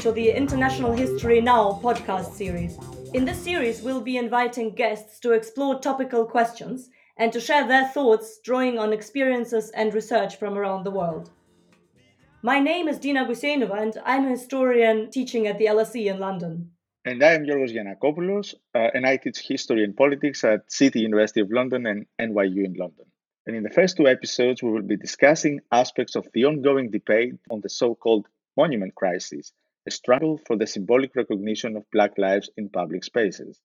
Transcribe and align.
To 0.00 0.12
the 0.12 0.30
International 0.30 0.92
History 0.92 1.40
Now 1.40 1.80
podcast 1.82 2.32
series. 2.34 2.78
In 3.14 3.24
this 3.24 3.42
series, 3.42 3.82
we'll 3.82 4.00
be 4.00 4.16
inviting 4.16 4.76
guests 4.76 5.18
to 5.20 5.32
explore 5.32 5.80
topical 5.80 6.24
questions 6.24 6.88
and 7.16 7.32
to 7.32 7.40
share 7.40 7.66
their 7.66 7.88
thoughts, 7.88 8.38
drawing 8.44 8.78
on 8.78 8.92
experiences 8.92 9.70
and 9.70 9.92
research 9.92 10.36
from 10.36 10.56
around 10.56 10.84
the 10.84 10.92
world. 10.92 11.30
My 12.42 12.60
name 12.60 12.86
is 12.86 12.98
Dina 13.00 13.26
Gusejnova, 13.26 13.82
and 13.82 13.98
I'm 14.04 14.26
a 14.26 14.30
historian 14.30 15.10
teaching 15.10 15.48
at 15.48 15.58
the 15.58 15.66
LSE 15.66 16.06
in 16.06 16.20
London. 16.20 16.70
And 17.04 17.20
I 17.24 17.32
am 17.32 17.44
Yorgos 17.44 17.74
Giannakopoulos, 17.74 18.54
uh, 18.76 18.90
and 18.94 19.04
I 19.04 19.16
teach 19.16 19.40
history 19.40 19.82
and 19.82 19.96
politics 19.96 20.44
at 20.44 20.70
City 20.70 21.00
University 21.00 21.40
of 21.40 21.50
London 21.50 21.86
and 21.86 22.06
NYU 22.20 22.64
in 22.64 22.74
London. 22.74 23.06
And 23.46 23.56
in 23.56 23.64
the 23.64 23.70
first 23.70 23.96
two 23.96 24.06
episodes, 24.06 24.62
we 24.62 24.70
will 24.70 24.82
be 24.82 24.96
discussing 24.96 25.58
aspects 25.72 26.14
of 26.14 26.28
the 26.34 26.44
ongoing 26.44 26.90
debate 26.90 27.34
on 27.50 27.62
the 27.62 27.68
so 27.68 27.96
called 27.96 28.28
monument 28.56 28.94
crisis, 28.94 29.52
struggle 29.90 30.40
for 30.46 30.56
the 30.56 30.66
symbolic 30.66 31.14
recognition 31.14 31.76
of 31.76 31.90
Black 31.92 32.18
lives 32.18 32.50
in 32.56 32.68
public 32.68 33.04
spaces. 33.04 33.60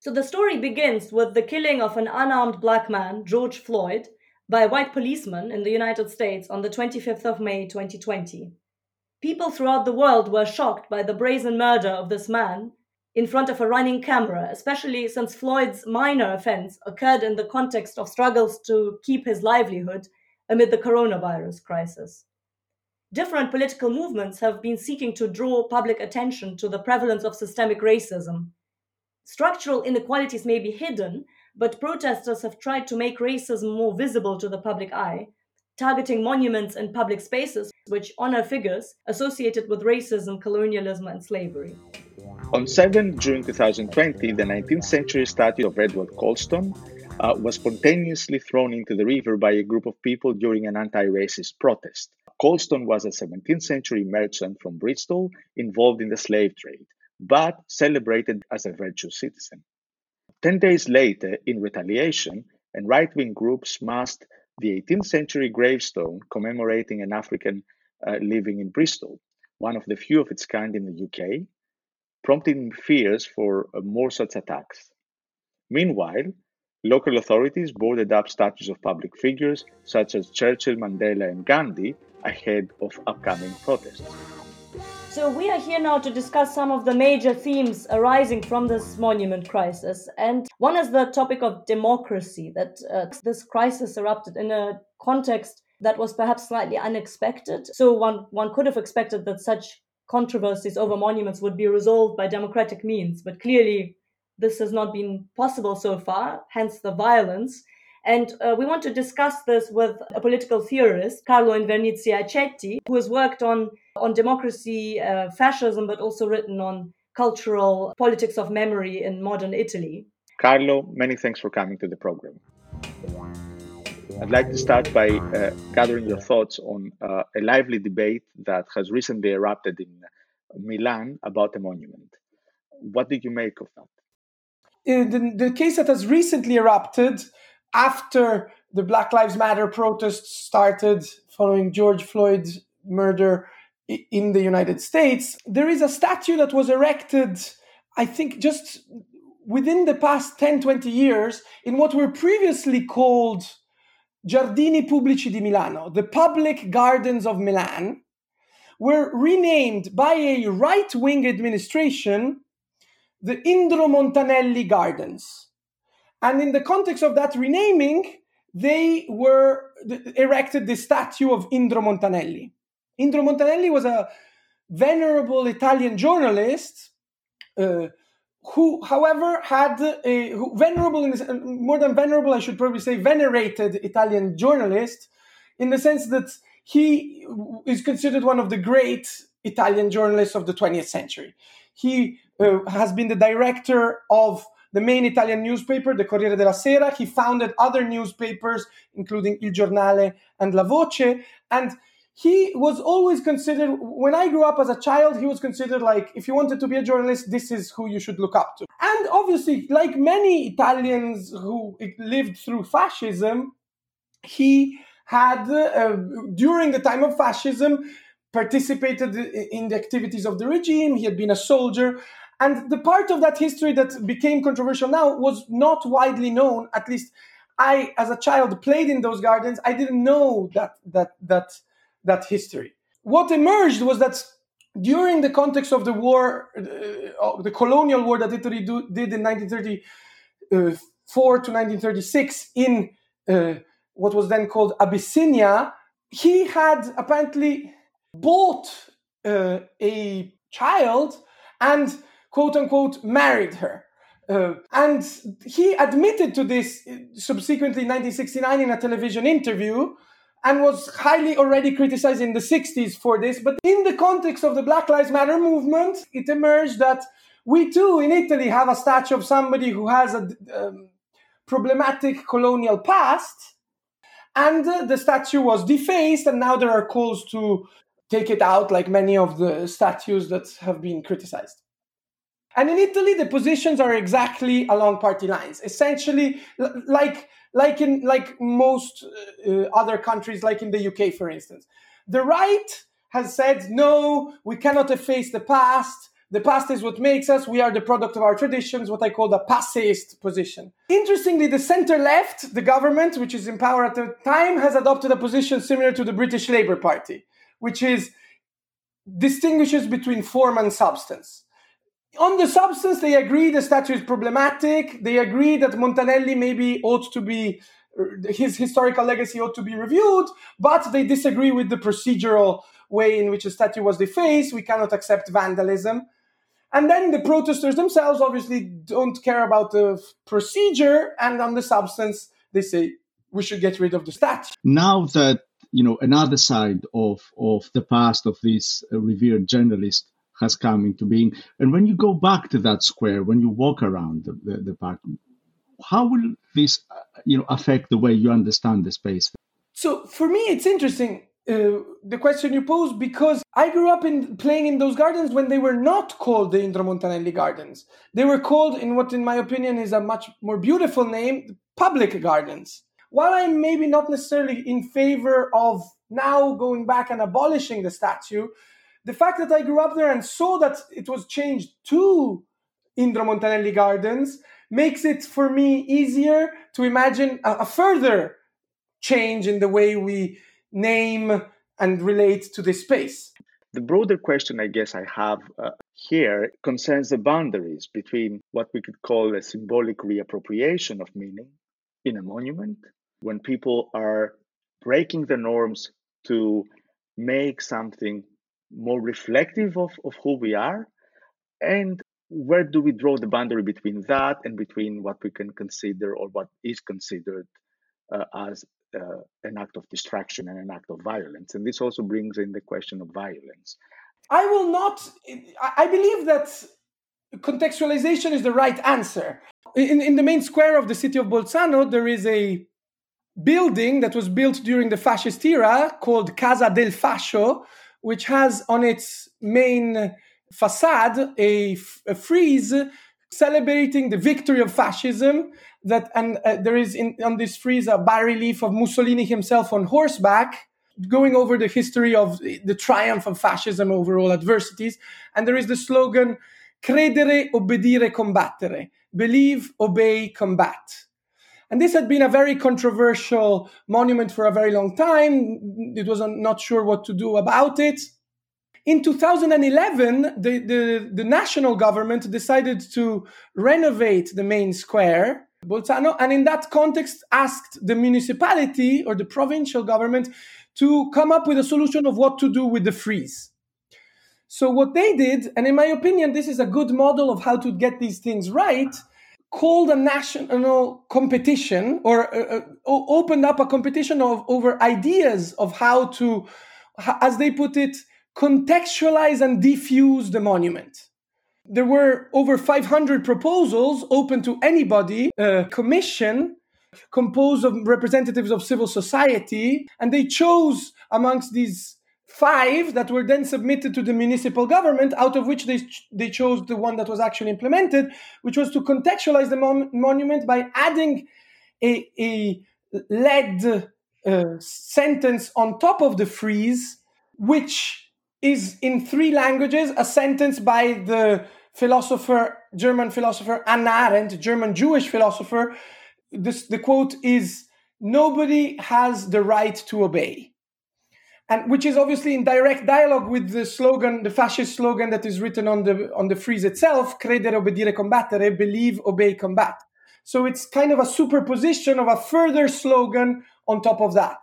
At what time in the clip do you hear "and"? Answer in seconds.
36.76-36.94, 41.06-41.24, 62.74-62.88, 81.30-81.46, 90.16-90.48, 108.04-108.32, 166.22-166.40, 200.40-200.54, 201.50-201.72, 208.80-209.08, 222.42-222.68, 251.60-252.02, 254.72-255.04, 260.44-260.62, 274.34-274.66, 276.26-276.40, 282.56-282.68, 310.56-310.72, 326.74-326.88, 331.20-331.40, 341.58-341.72, 367.10-367.20, 370.10-370.24, 381.78-382.02, 401.60-402.00, 404.44-404.56, 410.48-410.58, 411.54-411.66, 436.14-436.38, 445.34-445.46, 451.72-451.80, 466.20-466.30, 475.56-475.66, 489.40-489.62, 500.00-500.12, 531.52-531.70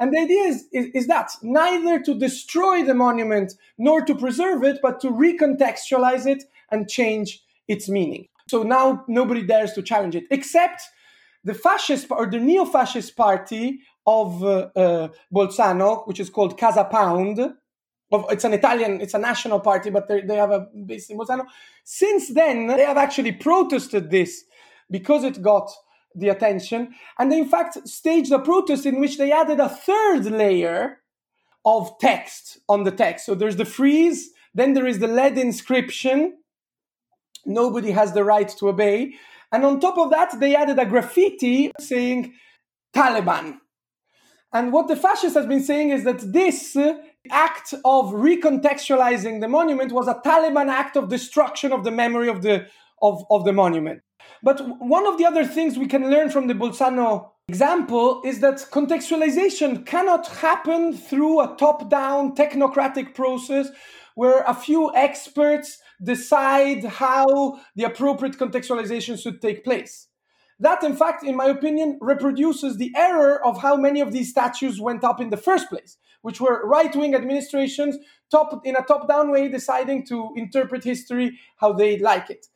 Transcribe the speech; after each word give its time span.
And 0.00 0.12
the 0.12 0.20
idea 0.20 0.44
is, 0.44 0.68
is, 0.72 0.86
is, 0.94 1.06
that 1.08 1.28
neither 1.42 2.00
to 2.00 2.14
destroy 2.14 2.84
the 2.84 2.94
monument 2.94 3.52
nor 3.76 4.00
to 4.02 4.14
preserve 4.14 4.62
it, 4.62 4.78
but 4.80 5.00
to 5.00 5.08
recontextualize 5.10 6.24
it 6.24 6.44
and 6.70 6.88
change 6.88 7.42
its 7.66 7.88
meaning. 7.88 8.28
So 8.48 8.62
now 8.62 9.04
nobody 9.08 9.44
dares 9.44 9.72
to 9.72 9.82
challenge 9.82 10.14
it, 10.14 10.24
except 10.30 10.82
the 11.42 11.54
fascist 11.54 12.06
or 12.10 12.26
the 12.30 12.38
neo 12.38 12.64
fascist 12.64 13.16
party 13.16 13.80
of 14.08 14.42
uh, 14.42 14.70
uh, 14.74 15.08
Bolzano, 15.30 16.06
which 16.08 16.18
is 16.18 16.30
called 16.30 16.56
Casa 16.56 16.84
Pound. 16.84 17.38
Of, 18.10 18.24
it's 18.30 18.44
an 18.44 18.54
Italian, 18.54 19.02
it's 19.02 19.12
a 19.12 19.18
national 19.18 19.60
party, 19.60 19.90
but 19.90 20.08
they 20.08 20.36
have 20.36 20.50
a 20.50 20.60
base 20.86 21.10
in 21.10 21.18
Bolzano. 21.18 21.44
Since 21.84 22.32
then, 22.32 22.68
they 22.68 22.84
have 22.84 22.96
actually 22.96 23.32
protested 23.32 24.10
this 24.10 24.44
because 24.90 25.24
it 25.24 25.42
got 25.42 25.70
the 26.14 26.30
attention. 26.30 26.94
And 27.18 27.30
they, 27.30 27.38
in 27.38 27.48
fact, 27.48 27.86
staged 27.86 28.32
a 28.32 28.38
protest 28.38 28.86
in 28.86 28.98
which 28.98 29.18
they 29.18 29.30
added 29.30 29.60
a 29.60 29.68
third 29.68 30.24
layer 30.24 31.00
of 31.66 31.98
text 32.00 32.60
on 32.66 32.84
the 32.84 32.90
text. 32.90 33.26
So 33.26 33.34
there's 33.34 33.56
the 33.56 33.66
frieze, 33.66 34.30
then 34.54 34.72
there 34.72 34.86
is 34.86 35.00
the 35.00 35.06
lead 35.06 35.36
inscription. 35.36 36.38
Nobody 37.44 37.90
has 37.90 38.14
the 38.14 38.24
right 38.24 38.48
to 38.58 38.70
obey. 38.70 39.16
And 39.52 39.66
on 39.66 39.80
top 39.80 39.98
of 39.98 40.10
that, 40.10 40.40
they 40.40 40.56
added 40.56 40.78
a 40.78 40.86
graffiti 40.86 41.72
saying 41.78 42.32
Taliban. 42.96 43.58
And 44.52 44.72
what 44.72 44.88
the 44.88 44.96
fascists 44.96 45.36
have 45.36 45.48
been 45.48 45.62
saying 45.62 45.90
is 45.90 46.04
that 46.04 46.32
this 46.32 46.74
uh, 46.74 46.94
act 47.30 47.74
of 47.84 48.12
recontextualizing 48.12 49.40
the 49.40 49.48
monument 49.48 49.92
was 49.92 50.08
a 50.08 50.20
Taliban 50.24 50.68
act 50.68 50.96
of 50.96 51.08
destruction 51.08 51.72
of 51.72 51.84
the 51.84 51.90
memory 51.90 52.28
of 52.28 52.42
the, 52.42 52.66
of, 53.02 53.24
of 53.30 53.44
the 53.44 53.52
monument. 53.52 54.02
But 54.42 54.60
one 54.80 55.06
of 55.06 55.18
the 55.18 55.26
other 55.26 55.44
things 55.44 55.78
we 55.78 55.86
can 55.86 56.10
learn 56.10 56.30
from 56.30 56.46
the 56.46 56.54
Bolzano 56.54 57.30
example 57.48 58.22
is 58.24 58.40
that 58.40 58.66
contextualization 58.70 59.84
cannot 59.84 60.26
happen 60.28 60.96
through 60.96 61.40
a 61.40 61.56
top 61.56 61.90
down 61.90 62.34
technocratic 62.34 63.14
process 63.14 63.68
where 64.14 64.42
a 64.46 64.54
few 64.54 64.94
experts 64.94 65.78
decide 66.02 66.84
how 66.84 67.60
the 67.76 67.84
appropriate 67.84 68.38
contextualization 68.38 69.20
should 69.20 69.40
take 69.40 69.64
place. 69.64 70.08
That, 70.60 70.82
in 70.82 70.96
fact, 70.96 71.22
in 71.22 71.36
my 71.36 71.46
opinion, 71.46 71.98
reproduces 72.00 72.76
the 72.76 72.92
error 72.96 73.44
of 73.46 73.62
how 73.62 73.76
many 73.76 74.00
of 74.00 74.12
these 74.12 74.30
statues 74.30 74.80
went 74.80 75.04
up 75.04 75.20
in 75.20 75.30
the 75.30 75.36
first 75.36 75.68
place, 75.68 75.98
which 76.22 76.40
were 76.40 76.66
right 76.66 76.94
wing 76.96 77.14
administrations 77.14 77.96
top, 78.30 78.60
in 78.64 78.74
a 78.74 78.82
top 78.82 79.08
down 79.08 79.30
way 79.30 79.48
deciding 79.48 80.04
to 80.06 80.32
interpret 80.36 80.82
history 80.82 81.38
how 81.58 81.72
they 81.72 81.98
like 81.98 82.28
it. 82.28 82.46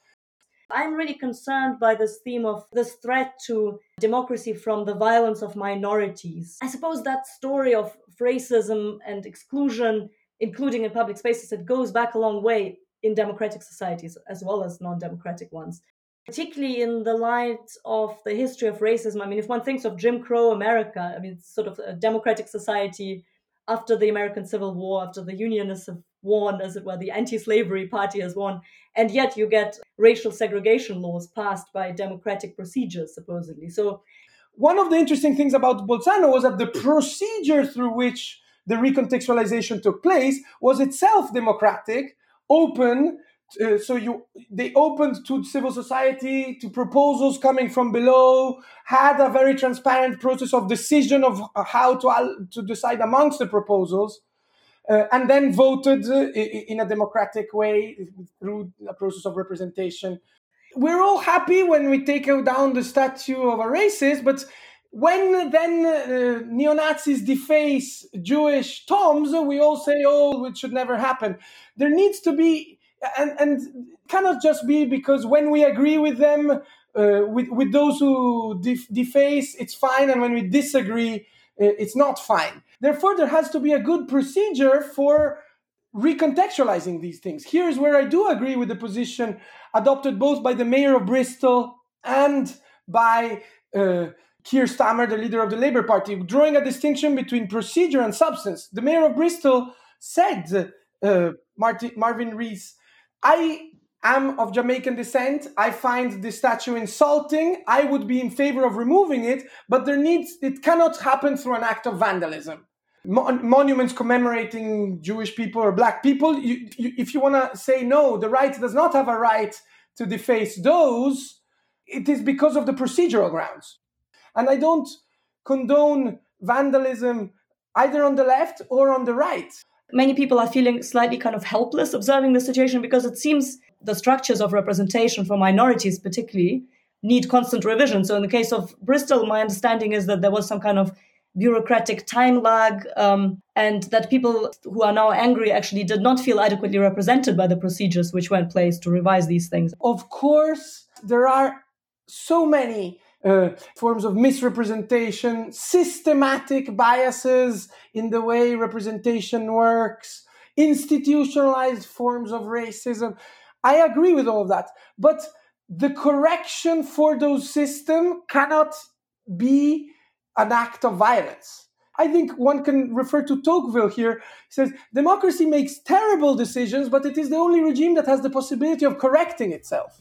I'm 0.72 0.94
really 0.94 1.14
concerned 1.14 1.78
by 1.78 1.94
this 1.94 2.18
theme 2.24 2.46
of 2.46 2.66
this 2.72 2.94
threat 2.94 3.34
to 3.46 3.78
democracy 4.00 4.54
from 4.54 4.84
the 4.84 4.94
violence 4.94 5.42
of 5.42 5.54
minorities. 5.54 6.56
I 6.62 6.68
suppose 6.68 7.02
that 7.02 7.26
story 7.26 7.74
of 7.74 7.96
racism 8.20 8.98
and 9.06 9.26
exclusion, 9.26 10.08
including 10.40 10.84
in 10.84 10.90
public 10.90 11.18
spaces, 11.18 11.52
it 11.52 11.66
goes 11.66 11.92
back 11.92 12.14
a 12.14 12.18
long 12.18 12.42
way 12.42 12.78
in 13.02 13.14
democratic 13.14 13.62
societies 13.62 14.16
as 14.28 14.42
well 14.42 14.64
as 14.64 14.80
non 14.80 14.98
democratic 14.98 15.52
ones. 15.52 15.82
Particularly 16.26 16.82
in 16.82 17.02
the 17.02 17.14
light 17.14 17.70
of 17.84 18.16
the 18.24 18.32
history 18.34 18.68
of 18.68 18.78
racism. 18.78 19.20
I 19.22 19.26
mean, 19.26 19.40
if 19.40 19.48
one 19.48 19.62
thinks 19.62 19.84
of 19.84 19.96
Jim 19.96 20.22
Crow 20.22 20.52
America, 20.52 21.14
I 21.16 21.20
mean, 21.20 21.32
it's 21.32 21.52
sort 21.52 21.66
of 21.66 21.80
a 21.80 21.94
democratic 21.94 22.48
society 22.48 23.24
after 23.68 23.96
the 23.96 24.08
American 24.08 24.46
Civil 24.46 24.74
War, 24.74 25.04
after 25.04 25.22
the 25.22 25.34
Unionists 25.34 25.86
have 25.86 25.98
won, 26.22 26.60
as 26.60 26.76
it 26.76 26.84
were, 26.84 26.96
the 26.96 27.10
anti 27.10 27.38
slavery 27.38 27.86
party 27.86 28.20
has 28.20 28.36
won. 28.36 28.60
And 28.96 29.10
yet 29.10 29.36
you 29.36 29.46
get 29.48 29.78
racial 29.98 30.30
segregation 30.32 31.00
laws 31.00 31.26
passed 31.28 31.72
by 31.72 31.90
democratic 31.90 32.56
procedures, 32.56 33.14
supposedly. 33.14 33.68
So, 33.68 34.02
one 34.54 34.78
of 34.78 34.90
the 34.90 34.96
interesting 34.96 35.34
things 35.34 35.54
about 35.54 35.86
Bolzano 35.86 36.30
was 36.30 36.42
that 36.42 36.58
the 36.58 36.66
procedure 36.66 37.64
through 37.64 37.94
which 37.94 38.40
the 38.66 38.74
recontextualization 38.74 39.82
took 39.82 40.02
place 40.02 40.38
was 40.60 40.78
itself 40.78 41.32
democratic, 41.32 42.16
open. 42.50 43.18
Uh, 43.60 43.78
so 43.78 43.96
you 43.96 44.24
they 44.50 44.72
opened 44.74 45.16
to 45.26 45.44
civil 45.44 45.72
society 45.72 46.56
to 46.60 46.70
proposals 46.70 47.38
coming 47.38 47.68
from 47.68 47.92
below 47.92 48.60
had 48.84 49.20
a 49.20 49.28
very 49.30 49.54
transparent 49.54 50.20
process 50.20 50.52
of 50.54 50.68
decision 50.68 51.24
of 51.24 51.40
how 51.66 51.96
to 51.96 52.46
to 52.50 52.62
decide 52.62 53.00
amongst 53.00 53.38
the 53.38 53.46
proposals 53.46 54.20
uh, 54.88 55.04
and 55.12 55.28
then 55.28 55.52
voted 55.52 56.04
uh, 56.08 56.30
in 56.32 56.80
a 56.80 56.88
democratic 56.88 57.52
way 57.52 58.08
through 58.40 58.72
a 58.88 58.94
process 58.94 59.24
of 59.24 59.36
representation. 59.36 60.20
We're 60.74 61.02
all 61.02 61.18
happy 61.18 61.62
when 61.62 61.90
we 61.90 62.04
take 62.04 62.26
down 62.26 62.72
the 62.72 62.82
statue 62.82 63.42
of 63.42 63.60
a 63.60 63.64
racist, 63.64 64.24
but 64.24 64.44
when 64.90 65.50
then 65.50 65.86
uh, 65.86 66.42
neo 66.46 66.74
Nazis 66.74 67.22
deface 67.22 68.06
Jewish 68.20 68.84
tombs, 68.86 69.32
we 69.32 69.58
all 69.58 69.76
say, 69.76 70.02
oh, 70.06 70.44
it 70.44 70.56
should 70.56 70.72
never 70.72 70.96
happen. 70.98 71.38
There 71.76 71.90
needs 71.90 72.20
to 72.20 72.32
be, 72.32 72.78
and, 73.18 73.32
and 73.40 73.86
cannot 74.08 74.42
just 74.42 74.66
be 74.66 74.84
because 74.84 75.26
when 75.26 75.50
we 75.50 75.64
agree 75.64 75.98
with 75.98 76.18
them, 76.18 76.50
uh, 76.94 77.22
with, 77.26 77.48
with 77.48 77.72
those 77.72 77.98
who 77.98 78.60
def- 78.60 78.88
deface, 78.92 79.54
it's 79.56 79.74
fine, 79.74 80.10
and 80.10 80.20
when 80.20 80.34
we 80.34 80.42
disagree, 80.42 81.26
uh, 81.60 81.72
it's 81.78 81.96
not 81.96 82.18
fine. 82.18 82.62
Therefore, 82.80 83.16
there 83.16 83.28
has 83.28 83.50
to 83.50 83.60
be 83.60 83.72
a 83.72 83.78
good 83.78 84.08
procedure 84.08 84.82
for 84.82 85.38
recontextualizing 85.94 87.00
these 87.00 87.18
things. 87.18 87.44
Here's 87.44 87.78
where 87.78 87.96
I 87.96 88.04
do 88.04 88.28
agree 88.28 88.56
with 88.56 88.68
the 88.68 88.76
position 88.76 89.38
adopted 89.74 90.18
both 90.18 90.42
by 90.42 90.54
the 90.54 90.64
mayor 90.64 90.96
of 90.96 91.06
Bristol 91.06 91.76
and 92.04 92.54
by 92.88 93.42
uh, 93.74 94.08
Keir 94.44 94.64
Starmer, 94.64 95.08
the 95.08 95.16
leader 95.16 95.42
of 95.42 95.50
the 95.50 95.56
Labour 95.56 95.82
Party, 95.82 96.16
drawing 96.16 96.56
a 96.56 96.64
distinction 96.64 97.14
between 97.14 97.46
procedure 97.46 98.00
and 98.00 98.14
substance. 98.14 98.68
The 98.68 98.82
mayor 98.82 99.06
of 99.06 99.16
Bristol 99.16 99.74
said, 99.98 100.72
uh, 101.02 101.30
Marvin 101.56 102.36
Rees, 102.36 102.74
I 103.22 103.70
am 104.02 104.38
of 104.40 104.52
Jamaican 104.52 104.96
descent. 104.96 105.46
I 105.56 105.70
find 105.70 106.22
the 106.22 106.32
statue 106.32 106.74
insulting. 106.74 107.62
I 107.66 107.84
would 107.84 108.06
be 108.06 108.20
in 108.20 108.30
favor 108.30 108.64
of 108.64 108.76
removing 108.76 109.24
it, 109.24 109.44
but 109.68 109.86
there 109.86 109.96
needs 109.96 110.36
it 110.42 110.62
cannot 110.62 111.00
happen 111.00 111.36
through 111.36 111.54
an 111.54 111.62
act 111.62 111.86
of 111.86 111.98
vandalism 111.98 112.66
monuments 113.04 113.92
commemorating 113.92 115.02
Jewish 115.02 115.34
people 115.34 115.60
or 115.60 115.72
black 115.72 116.02
people, 116.02 116.38
you, 116.38 116.68
you, 116.76 116.92
if 116.96 117.14
you 117.14 117.20
want 117.20 117.34
to 117.34 117.58
say 117.58 117.82
no, 117.82 118.16
the 118.16 118.28
right 118.28 118.58
does 118.58 118.74
not 118.74 118.92
have 118.92 119.08
a 119.08 119.18
right 119.18 119.60
to 119.96 120.06
deface 120.06 120.60
those, 120.62 121.40
it 121.86 122.08
is 122.08 122.20
because 122.20 122.56
of 122.56 122.66
the 122.66 122.72
procedural 122.72 123.30
grounds. 123.30 123.78
And 124.36 124.48
I 124.48 124.56
don't 124.56 124.88
condone 125.44 126.20
vandalism 126.40 127.32
either 127.74 128.04
on 128.04 128.14
the 128.14 128.24
left 128.24 128.62
or 128.70 128.90
on 128.90 129.04
the 129.04 129.14
right. 129.14 129.52
Many 129.92 130.14
people 130.14 130.38
are 130.38 130.46
feeling 130.46 130.82
slightly 130.82 131.18
kind 131.18 131.34
of 131.34 131.44
helpless 131.44 131.92
observing 131.92 132.32
the 132.32 132.40
situation 132.40 132.80
because 132.80 133.04
it 133.04 133.18
seems 133.18 133.58
the 133.82 133.94
structures 133.94 134.40
of 134.40 134.52
representation 134.52 135.24
for 135.24 135.36
minorities, 135.36 135.98
particularly, 135.98 136.64
need 137.02 137.28
constant 137.28 137.64
revision. 137.64 138.04
So, 138.04 138.16
in 138.16 138.22
the 138.22 138.28
case 138.28 138.52
of 138.52 138.74
Bristol, 138.80 139.26
my 139.26 139.40
understanding 139.40 139.92
is 139.92 140.06
that 140.06 140.20
there 140.22 140.30
was 140.30 140.46
some 140.46 140.60
kind 140.60 140.78
of 140.78 140.92
bureaucratic 141.36 142.06
time 142.06 142.42
lag, 142.42 142.86
um, 142.96 143.40
and 143.56 143.84
that 143.84 144.10
people 144.10 144.52
who 144.64 144.82
are 144.82 144.92
now 144.92 145.10
angry 145.10 145.50
actually 145.50 145.84
did 145.84 146.02
not 146.02 146.20
feel 146.20 146.40
adequately 146.40 146.78
represented 146.78 147.36
by 147.36 147.46
the 147.46 147.56
procedures 147.56 148.12
which 148.12 148.30
were 148.30 148.38
in 148.38 148.48
place 148.48 148.78
to 148.78 148.90
revise 148.90 149.26
these 149.26 149.48
things. 149.48 149.72
Of 149.80 150.10
course, 150.10 150.86
there 151.02 151.26
are 151.26 151.64
so 152.06 152.44
many 152.44 153.00
uh, 153.24 153.50
forms 153.76 154.04
of 154.04 154.16
misrepresentation, 154.16 155.52
systematic 155.52 156.76
biases 156.76 157.68
in 157.94 158.10
the 158.10 158.20
way 158.20 158.54
representation 158.54 159.52
works, 159.52 160.24
institutionalized 160.56 161.86
forms 161.86 162.32
of 162.32 162.42
racism. 162.42 163.16
I 163.64 163.76
agree 163.76 164.12
with 164.12 164.26
all 164.26 164.42
of 164.42 164.48
that. 164.48 164.70
But 164.98 165.22
the 165.68 165.90
correction 165.90 166.82
for 166.82 167.18
those 167.18 167.48
systems 167.48 168.16
cannot 168.28 168.74
be 169.36 169.90
an 170.36 170.52
act 170.52 170.84
of 170.84 170.96
violence. 170.96 171.68
I 171.98 172.08
think 172.08 172.32
one 172.32 172.64
can 172.64 172.94
refer 172.94 173.22
to 173.22 173.42
Tocqueville 173.42 173.88
here. 173.88 174.14
He 174.48 174.50
says, 174.50 174.72
Democracy 174.94 175.44
makes 175.44 175.78
terrible 175.78 176.34
decisions, 176.34 176.88
but 176.88 177.04
it 177.04 177.18
is 177.18 177.28
the 177.28 177.36
only 177.36 177.60
regime 177.60 177.94
that 177.96 178.06
has 178.06 178.22
the 178.22 178.30
possibility 178.30 178.84
of 178.84 178.98
correcting 178.98 179.52
itself. 179.52 180.00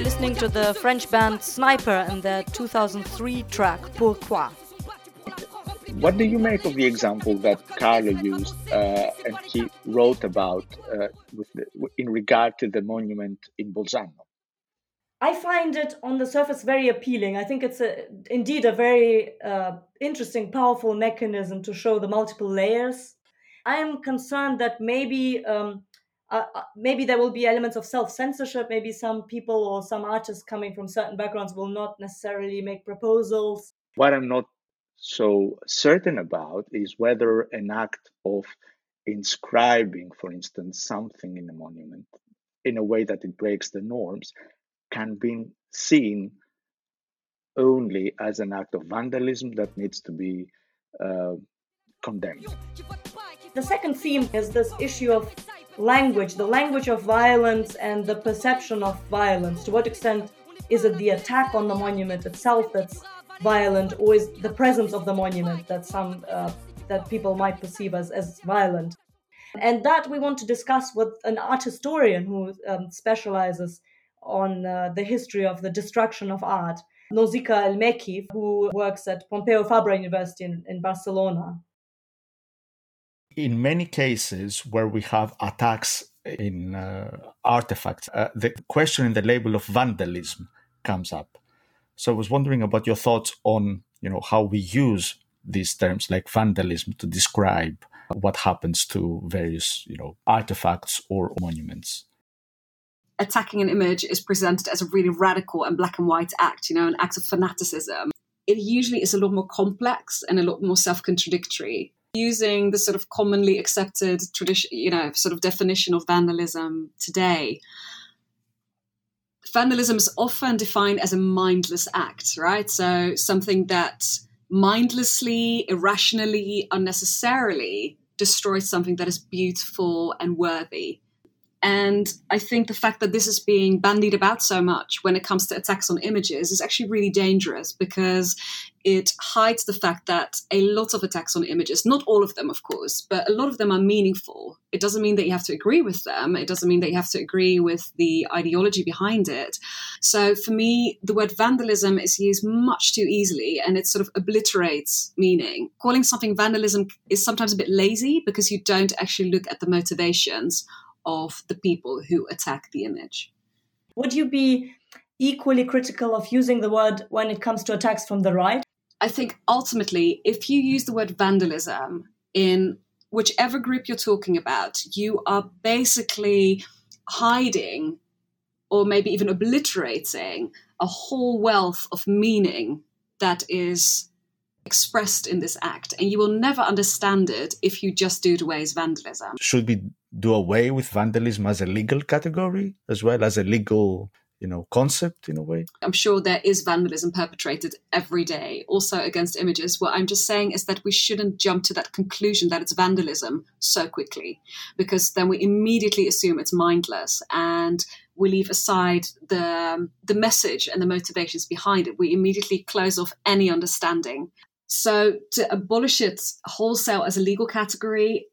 We're 0.00 0.04
listening 0.04 0.36
to 0.36 0.48
the 0.48 0.72
French 0.72 1.10
band 1.10 1.42
Sniper 1.42 2.06
and 2.08 2.22
their 2.22 2.42
2003 2.42 3.42
track 3.50 3.82
Pourquoi 3.96 4.48
what 5.96 6.16
do 6.16 6.24
you 6.24 6.38
make 6.38 6.64
of 6.64 6.74
the 6.74 6.86
example 6.86 7.34
that 7.34 7.68
Carlo 7.68 8.12
used 8.12 8.54
uh, 8.72 9.10
and 9.26 9.36
he 9.44 9.68
wrote 9.84 10.24
about 10.24 10.64
uh, 10.90 11.08
the, 11.54 11.66
in 11.98 12.08
regard 12.08 12.56
to 12.60 12.68
the 12.68 12.80
monument 12.80 13.38
in 13.58 13.74
Bolzano? 13.74 14.24
I 15.20 15.34
find 15.34 15.76
it 15.76 15.96
on 16.02 16.16
the 16.16 16.24
surface 16.24 16.62
very 16.62 16.88
appealing. 16.88 17.36
I 17.36 17.44
think 17.44 17.62
it's 17.62 17.82
a, 17.82 18.06
indeed 18.30 18.64
a 18.64 18.72
very 18.72 19.38
uh, 19.42 19.72
interesting, 20.00 20.50
powerful 20.50 20.94
mechanism 20.94 21.62
to 21.64 21.74
show 21.74 21.98
the 21.98 22.08
multiple 22.08 22.48
layers. 22.48 23.16
I 23.66 23.76
am 23.76 24.00
concerned 24.00 24.60
that 24.60 24.80
maybe 24.80 25.44
um, 25.44 25.82
uh, 26.30 26.44
uh 26.54 26.62
maybe 26.76 27.04
there 27.04 27.18
will 27.18 27.30
be 27.30 27.46
elements 27.46 27.76
of 27.76 27.84
self 27.84 28.10
censorship. 28.10 28.68
Maybe 28.70 28.92
some 28.92 29.22
people 29.22 29.64
or 29.64 29.82
some 29.82 30.04
artists 30.04 30.42
coming 30.42 30.74
from 30.74 30.88
certain 30.88 31.16
backgrounds 31.16 31.54
will 31.54 31.68
not 31.68 31.98
necessarily 31.98 32.60
make 32.62 32.84
proposals. 32.84 33.72
What 33.96 34.14
I'm 34.14 34.28
not 34.28 34.44
so 34.96 35.58
certain 35.66 36.18
about 36.18 36.66
is 36.72 36.94
whether 36.98 37.48
an 37.52 37.70
act 37.70 38.10
of 38.24 38.44
inscribing, 39.06 40.10
for 40.20 40.32
instance, 40.32 40.84
something 40.84 41.36
in 41.36 41.48
a 41.48 41.52
monument 41.52 42.06
in 42.64 42.76
a 42.76 42.84
way 42.84 43.04
that 43.04 43.24
it 43.24 43.36
breaks 43.36 43.70
the 43.70 43.80
norms 43.80 44.32
can 44.92 45.14
be 45.14 45.46
seen 45.72 46.30
only 47.56 48.12
as 48.20 48.38
an 48.40 48.52
act 48.52 48.74
of 48.74 48.82
vandalism 48.84 49.52
that 49.52 49.76
needs 49.76 50.00
to 50.02 50.12
be 50.12 50.46
uh, 51.02 51.34
condemned. 52.02 52.46
The 53.54 53.62
second 53.62 53.94
theme 53.94 54.28
is 54.32 54.50
this 54.50 54.72
issue 54.78 55.12
of 55.12 55.34
language, 55.80 56.34
the 56.34 56.46
language 56.46 56.88
of 56.88 57.02
violence 57.02 57.74
and 57.76 58.04
the 58.04 58.14
perception 58.14 58.82
of 58.82 59.02
violence. 59.08 59.64
To 59.64 59.70
what 59.70 59.86
extent 59.86 60.30
is 60.68 60.84
it 60.84 60.96
the 60.98 61.10
attack 61.10 61.54
on 61.54 61.68
the 61.68 61.74
monument 61.74 62.26
itself 62.26 62.72
that's 62.72 63.02
violent, 63.42 63.94
or 63.98 64.14
is 64.14 64.30
the 64.42 64.50
presence 64.50 64.92
of 64.92 65.04
the 65.04 65.14
monument 65.14 65.66
that 65.66 65.86
some 65.86 66.24
uh, 66.30 66.52
that 66.88 67.08
people 67.08 67.34
might 67.34 67.60
perceive 67.60 67.94
as, 67.94 68.10
as 68.10 68.40
violent? 68.44 68.94
And 69.60 69.82
that 69.84 70.08
we 70.08 70.18
want 70.18 70.38
to 70.38 70.46
discuss 70.46 70.94
with 70.94 71.12
an 71.24 71.38
art 71.38 71.64
historian 71.64 72.24
who 72.26 72.54
um, 72.68 72.90
specializes 72.90 73.80
on 74.22 74.66
uh, 74.66 74.90
the 74.94 75.02
history 75.02 75.46
of 75.46 75.60
the 75.62 75.70
destruction 75.70 76.30
of 76.30 76.44
art, 76.44 76.78
Nausikaä 77.12 77.64
El-Mecky, 77.64 78.26
who 78.32 78.70
works 78.72 79.08
at 79.08 79.24
Pompeu 79.30 79.66
Fabra 79.66 79.96
University 79.96 80.44
in, 80.44 80.62
in 80.68 80.80
Barcelona. 80.80 81.58
In 83.36 83.62
many 83.62 83.86
cases 83.86 84.66
where 84.66 84.88
we 84.88 85.02
have 85.02 85.34
attacks 85.40 86.04
in 86.24 86.74
uh, 86.74 87.16
artifacts, 87.44 88.08
uh, 88.12 88.28
the 88.34 88.52
question 88.68 89.06
in 89.06 89.12
the 89.12 89.22
label 89.22 89.54
of 89.54 89.64
vandalism 89.64 90.48
comes 90.82 91.12
up. 91.12 91.38
So 91.96 92.12
I 92.12 92.16
was 92.16 92.30
wondering 92.30 92.62
about 92.62 92.86
your 92.86 92.96
thoughts 92.96 93.36
on, 93.44 93.82
you 94.00 94.10
know, 94.10 94.20
how 94.20 94.42
we 94.42 94.58
use 94.58 95.16
these 95.44 95.74
terms 95.74 96.10
like 96.10 96.28
vandalism 96.28 96.94
to 96.94 97.06
describe 97.06 97.84
what 98.12 98.38
happens 98.38 98.84
to 98.86 99.22
various, 99.26 99.84
you 99.86 99.96
know, 99.96 100.16
artifacts 100.26 101.00
or 101.08 101.32
monuments 101.40 102.06
attacking 103.20 103.60
an 103.60 103.68
image 103.68 104.02
is 104.02 104.18
presented 104.18 104.66
as 104.66 104.82
a 104.82 104.86
really 104.86 105.10
radical 105.10 105.62
and 105.62 105.76
black 105.76 105.98
and 105.98 106.08
white 106.08 106.32
act, 106.40 106.70
you 106.70 106.74
know, 106.74 106.88
an 106.88 106.96
act 106.98 107.16
of 107.16 107.22
fanaticism. 107.22 108.10
It 108.46 108.56
usually 108.56 109.02
is 109.02 109.14
a 109.14 109.18
lot 109.18 109.32
more 109.32 109.46
complex 109.46 110.24
and 110.28 110.40
a 110.40 110.42
lot 110.42 110.62
more 110.62 110.76
self 110.76 111.02
contradictory. 111.02 111.92
Using 112.14 112.72
the 112.72 112.78
sort 112.78 112.96
of 112.96 113.08
commonly 113.08 113.58
accepted 113.58 114.20
tradition, 114.34 114.70
you 114.72 114.90
know, 114.90 115.12
sort 115.14 115.32
of 115.32 115.40
definition 115.40 115.94
of 115.94 116.06
vandalism 116.06 116.90
today, 116.98 117.60
vandalism 119.52 119.96
is 119.96 120.12
often 120.16 120.56
defined 120.56 121.00
as 121.00 121.12
a 121.12 121.16
mindless 121.16 121.88
act, 121.94 122.36
right? 122.36 122.70
So 122.70 123.14
something 123.14 123.66
that 123.66 124.04
mindlessly, 124.48 125.64
irrationally, 125.68 126.68
unnecessarily 126.70 127.98
destroys 128.16 128.68
something 128.68 128.96
that 128.96 129.08
is 129.08 129.18
beautiful 129.18 130.14
and 130.20 130.36
worthy. 130.36 131.00
And 131.62 132.12
I 132.30 132.38
think 132.38 132.68
the 132.68 132.74
fact 132.74 133.00
that 133.00 133.12
this 133.12 133.26
is 133.26 133.38
being 133.38 133.80
bandied 133.80 134.14
about 134.14 134.42
so 134.42 134.62
much 134.62 134.98
when 135.02 135.14
it 135.14 135.24
comes 135.24 135.46
to 135.46 135.56
attacks 135.56 135.90
on 135.90 135.98
images 135.98 136.50
is 136.50 136.60
actually 136.60 136.88
really 136.88 137.10
dangerous 137.10 137.72
because 137.72 138.34
it 138.84 139.12
hides 139.20 139.64
the 139.64 139.72
fact 139.72 140.06
that 140.06 140.40
a 140.50 140.62
lot 140.62 140.94
of 140.94 141.02
attacks 141.02 141.36
on 141.36 141.44
images, 141.44 141.84
not 141.84 142.02
all 142.06 142.22
of 142.22 142.34
them, 142.34 142.48
of 142.48 142.62
course, 142.62 143.06
but 143.08 143.28
a 143.28 143.32
lot 143.32 143.48
of 143.48 143.58
them 143.58 143.70
are 143.70 143.80
meaningful. 143.80 144.58
It 144.72 144.80
doesn't 144.80 145.02
mean 145.02 145.16
that 145.16 145.26
you 145.26 145.32
have 145.32 145.44
to 145.44 145.52
agree 145.52 145.82
with 145.82 146.04
them. 146.04 146.34
It 146.34 146.48
doesn't 146.48 146.68
mean 146.68 146.80
that 146.80 146.90
you 146.90 146.96
have 146.96 147.10
to 147.10 147.18
agree 147.18 147.60
with 147.60 147.92
the 147.96 148.26
ideology 148.32 148.82
behind 148.82 149.28
it. 149.28 149.58
So 150.00 150.34
for 150.34 150.52
me, 150.52 150.98
the 151.02 151.12
word 151.12 151.36
vandalism 151.36 151.98
is 151.98 152.18
used 152.18 152.44
much 152.44 152.94
too 152.94 153.06
easily 153.08 153.60
and 153.64 153.76
it 153.76 153.86
sort 153.86 154.00
of 154.00 154.10
obliterates 154.14 155.12
meaning. 155.16 155.70
Calling 155.80 156.02
something 156.02 156.36
vandalism 156.36 156.86
is 157.10 157.24
sometimes 157.24 157.52
a 157.52 157.56
bit 157.56 157.68
lazy 157.68 158.22
because 158.24 158.50
you 158.50 158.62
don't 158.62 158.92
actually 158.98 159.30
look 159.30 159.50
at 159.50 159.60
the 159.60 159.68
motivations 159.68 160.66
of 161.04 161.42
the 161.48 161.54
people 161.54 162.02
who 162.08 162.26
attack 162.30 162.70
the 162.72 162.84
image. 162.84 163.32
Would 163.96 164.14
you 164.14 164.26
be 164.26 164.74
equally 165.18 165.64
critical 165.64 166.16
of 166.16 166.32
using 166.32 166.60
the 166.60 166.70
word 166.70 167.04
when 167.10 167.30
it 167.30 167.42
comes 167.42 167.62
to 167.64 167.74
attacks 167.74 168.06
from 168.06 168.20
the 168.20 168.32
right? 168.32 168.64
I 169.00 169.08
think 169.08 169.38
ultimately, 169.48 170.20
if 170.24 170.50
you 170.50 170.60
use 170.60 170.84
the 170.84 170.92
word 170.92 171.16
vandalism 171.16 172.04
in 172.34 172.78
whichever 173.10 173.58
group 173.58 173.88
you're 173.88 173.96
talking 173.96 174.36
about, 174.36 174.82
you 174.94 175.22
are 175.26 175.50
basically 175.62 176.64
hiding 177.08 177.98
or 178.70 178.84
maybe 178.84 179.10
even 179.10 179.28
obliterating 179.28 180.52
a 180.80 180.86
whole 180.86 181.40
wealth 181.40 181.86
of 181.92 182.06
meaning 182.06 182.82
that 183.18 183.42
is 183.48 184.08
expressed 184.64 185.26
in 185.26 185.40
this 185.40 185.56
act. 185.62 185.94
And 185.98 186.10
you 186.10 186.18
will 186.18 186.28
never 186.28 186.62
understand 186.62 187.30
it 187.30 187.54
if 187.62 187.82
you 187.82 187.92
just 187.92 188.22
do 188.22 188.34
it 188.34 188.42
away 188.42 188.62
as 188.62 188.72
vandalism. 188.72 189.36
Should 189.40 189.66
we 189.66 189.82
do 190.18 190.34
away 190.34 190.70
with 190.70 190.88
vandalism 190.88 191.46
as 191.46 191.60
a 191.60 191.66
legal 191.66 192.00
category 192.00 192.74
as 192.88 193.02
well 193.02 193.24
as 193.24 193.38
a 193.38 193.44
legal 193.44 194.10
you 194.40 194.48
know 194.48 194.66
concept 194.70 195.28
in 195.28 195.36
a 195.36 195.42
way? 195.42 195.66
I'm 195.82 195.92
sure 195.92 196.20
there 196.20 196.40
is 196.42 196.62
vandalism 196.62 197.12
perpetrated 197.12 197.76
every 197.92 198.24
day 198.24 198.64
also 198.66 198.98
against 198.98 199.36
images. 199.36 199.80
What 199.80 199.94
i'm 199.94 200.06
just 200.06 200.26
saying 200.26 200.52
is 200.52 200.64
that 200.64 200.82
we 200.84 200.92
shouldn't 200.92 201.36
jump 201.36 201.62
to 201.64 201.74
that 201.74 201.92
conclusion 201.92 202.48
that 202.48 202.62
it's 202.62 202.72
vandalism 202.72 203.44
so 203.58 203.86
quickly 203.86 204.40
because 204.76 205.12
then 205.12 205.28
we 205.28 205.42
immediately 205.42 206.08
assume 206.08 206.38
it's 206.38 206.52
mindless 206.52 207.22
and 207.30 207.84
we 208.16 208.30
leave 208.30 208.50
aside 208.50 209.06
the 209.28 209.88
the 210.04 210.14
message 210.14 210.68
and 210.68 210.80
the 210.82 210.86
motivations 210.86 211.46
behind 211.46 211.86
it. 211.86 211.98
We 211.98 212.12
immediately 212.12 212.64
close 212.64 212.98
off 212.98 213.12
any 213.26 213.50
understanding. 213.50 214.30
So 214.66 215.14
to 215.32 215.52
abolish 215.52 216.00
it 216.00 216.20
wholesale 216.44 217.02
as 217.02 217.16
a 217.16 217.20
legal 217.20 217.46
category 217.46 218.26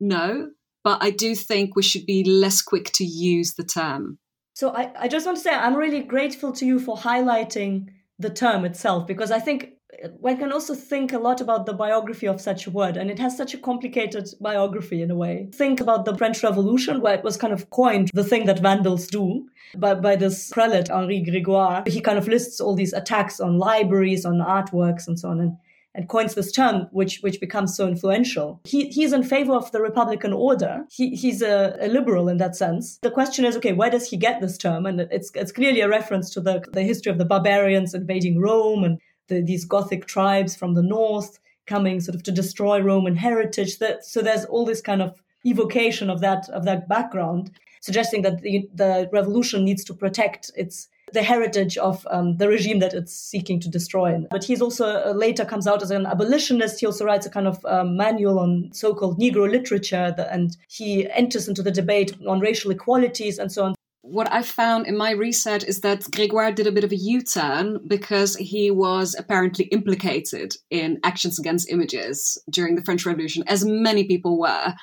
no 0.00 0.50
but 0.84 0.98
I 1.00 1.10
do 1.10 1.34
think 1.34 1.76
we 1.76 1.82
should 1.82 2.06
be 2.06 2.24
less 2.24 2.60
quick 2.60 2.90
to 2.94 3.04
use 3.04 3.54
the 3.54 3.62
term. 3.64 4.18
So 4.54 4.70
I, 4.70 4.92
I 4.98 5.08
just 5.08 5.26
want 5.26 5.38
to 5.38 5.42
say 5.42 5.50
I'm 5.50 5.76
really 5.76 6.02
grateful 6.02 6.52
to 6.52 6.66
you 6.66 6.78
for 6.78 6.96
highlighting 6.96 7.88
the 8.18 8.30
term 8.30 8.64
itself 8.64 9.06
because 9.06 9.30
I 9.30 9.38
think 9.38 9.72
uh, 10.04 10.08
one 10.08 10.36
can 10.36 10.52
also 10.52 10.74
think 10.74 11.12
a 11.12 11.18
lot 11.18 11.40
about 11.40 11.66
the 11.66 11.72
biography 11.72 12.26
of 12.26 12.40
such 12.40 12.66
a 12.66 12.70
word, 12.70 12.96
and 12.96 13.10
it 13.10 13.18
has 13.18 13.36
such 13.36 13.54
a 13.54 13.58
complicated 13.58 14.28
biography 14.40 15.02
in 15.02 15.10
a 15.10 15.14
way. 15.14 15.48
Think 15.54 15.80
about 15.80 16.04
the 16.04 16.16
French 16.16 16.42
Revolution, 16.42 17.00
where 17.00 17.14
it 17.14 17.24
was 17.24 17.36
kind 17.36 17.52
of 17.52 17.68
coined 17.70 18.10
the 18.14 18.24
thing 18.24 18.46
that 18.46 18.60
vandals 18.60 19.06
do 19.06 19.46
by, 19.76 19.94
by 19.94 20.16
this 20.16 20.50
prelate, 20.50 20.90
Henri 20.90 21.22
Grégoire. 21.22 21.86
He 21.86 22.00
kind 22.00 22.18
of 22.18 22.28
lists 22.28 22.60
all 22.60 22.74
these 22.74 22.92
attacks 22.92 23.40
on 23.40 23.58
libraries, 23.58 24.24
on 24.24 24.38
artworks, 24.38 25.06
and 25.06 25.18
so 25.18 25.28
on. 25.28 25.40
And 25.40 25.56
and 25.94 26.08
coins 26.08 26.34
this 26.34 26.52
term, 26.52 26.88
which 26.90 27.20
which 27.20 27.40
becomes 27.40 27.76
so 27.76 27.86
influential. 27.86 28.60
He 28.64 28.88
he's 28.88 29.12
in 29.12 29.22
favor 29.22 29.52
of 29.52 29.70
the 29.72 29.80
Republican 29.80 30.32
order. 30.32 30.84
He 30.90 31.10
he's 31.14 31.42
a, 31.42 31.76
a, 31.80 31.88
liberal 31.88 32.28
in 32.28 32.38
that 32.38 32.56
sense. 32.56 32.98
The 33.02 33.10
question 33.10 33.44
is, 33.44 33.56
okay, 33.56 33.72
where 33.72 33.90
does 33.90 34.08
he 34.08 34.16
get 34.16 34.40
this 34.40 34.56
term? 34.56 34.86
And 34.86 35.00
it's 35.00 35.30
it's 35.34 35.52
clearly 35.52 35.80
a 35.80 35.88
reference 35.88 36.30
to 36.30 36.40
the 36.40 36.64
the 36.72 36.82
history 36.82 37.12
of 37.12 37.18
the 37.18 37.24
barbarians 37.24 37.94
invading 37.94 38.40
Rome 38.40 38.84
and 38.84 39.00
the, 39.28 39.42
these 39.42 39.64
Gothic 39.64 40.06
tribes 40.06 40.56
from 40.56 40.74
the 40.74 40.82
north 40.82 41.38
coming 41.66 42.00
sort 42.00 42.14
of 42.14 42.22
to 42.24 42.32
destroy 42.32 42.80
Roman 42.80 43.16
heritage. 43.16 43.78
That 43.78 44.04
so 44.04 44.22
there's 44.22 44.44
all 44.46 44.64
this 44.64 44.80
kind 44.80 45.02
of 45.02 45.20
evocation 45.44 46.08
of 46.08 46.20
that 46.20 46.48
of 46.50 46.64
that 46.64 46.88
background, 46.88 47.50
suggesting 47.80 48.22
that 48.22 48.40
the 48.40 48.68
the 48.74 49.10
revolution 49.12 49.64
needs 49.64 49.84
to 49.84 49.94
protect 49.94 50.50
its 50.56 50.88
the 51.12 51.22
heritage 51.22 51.76
of 51.78 52.06
um, 52.10 52.36
the 52.36 52.48
regime 52.48 52.78
that 52.80 52.94
it's 52.94 53.14
seeking 53.14 53.60
to 53.60 53.68
destroy. 53.68 54.18
But 54.30 54.44
he's 54.44 54.62
also 54.62 54.86
uh, 54.86 55.12
later 55.12 55.44
comes 55.44 55.66
out 55.66 55.82
as 55.82 55.90
an 55.90 56.06
abolitionist. 56.06 56.80
He 56.80 56.86
also 56.86 57.04
writes 57.04 57.26
a 57.26 57.30
kind 57.30 57.46
of 57.46 57.64
um, 57.64 57.96
manual 57.96 58.38
on 58.38 58.70
so-called 58.72 59.18
Negro 59.18 59.50
literature, 59.50 60.14
and 60.30 60.56
he 60.68 61.10
enters 61.10 61.48
into 61.48 61.62
the 61.62 61.70
debate 61.70 62.14
on 62.26 62.40
racial 62.40 62.70
equalities 62.70 63.38
and 63.38 63.50
so 63.50 63.64
on 63.64 63.74
what 64.02 64.32
I 64.32 64.42
found 64.42 64.88
in 64.88 64.96
my 64.96 65.12
research 65.12 65.62
is 65.62 65.80
that 65.80 66.00
Grégoire 66.00 66.54
did 66.54 66.66
a 66.66 66.72
bit 66.72 66.82
of 66.82 66.90
a 66.90 66.96
U 66.96 67.22
turn 67.22 67.78
because 67.86 68.34
he 68.34 68.70
was 68.70 69.14
apparently 69.16 69.66
implicated 69.66 70.56
in 70.70 70.98
actions 71.04 71.38
against 71.38 71.70
images 71.70 72.36
during 72.50 72.74
the 72.74 72.82
French 72.82 73.06
Revolution, 73.06 73.44
as 73.46 73.64
many 73.64 74.04
people 74.04 74.38
were. 74.38 74.74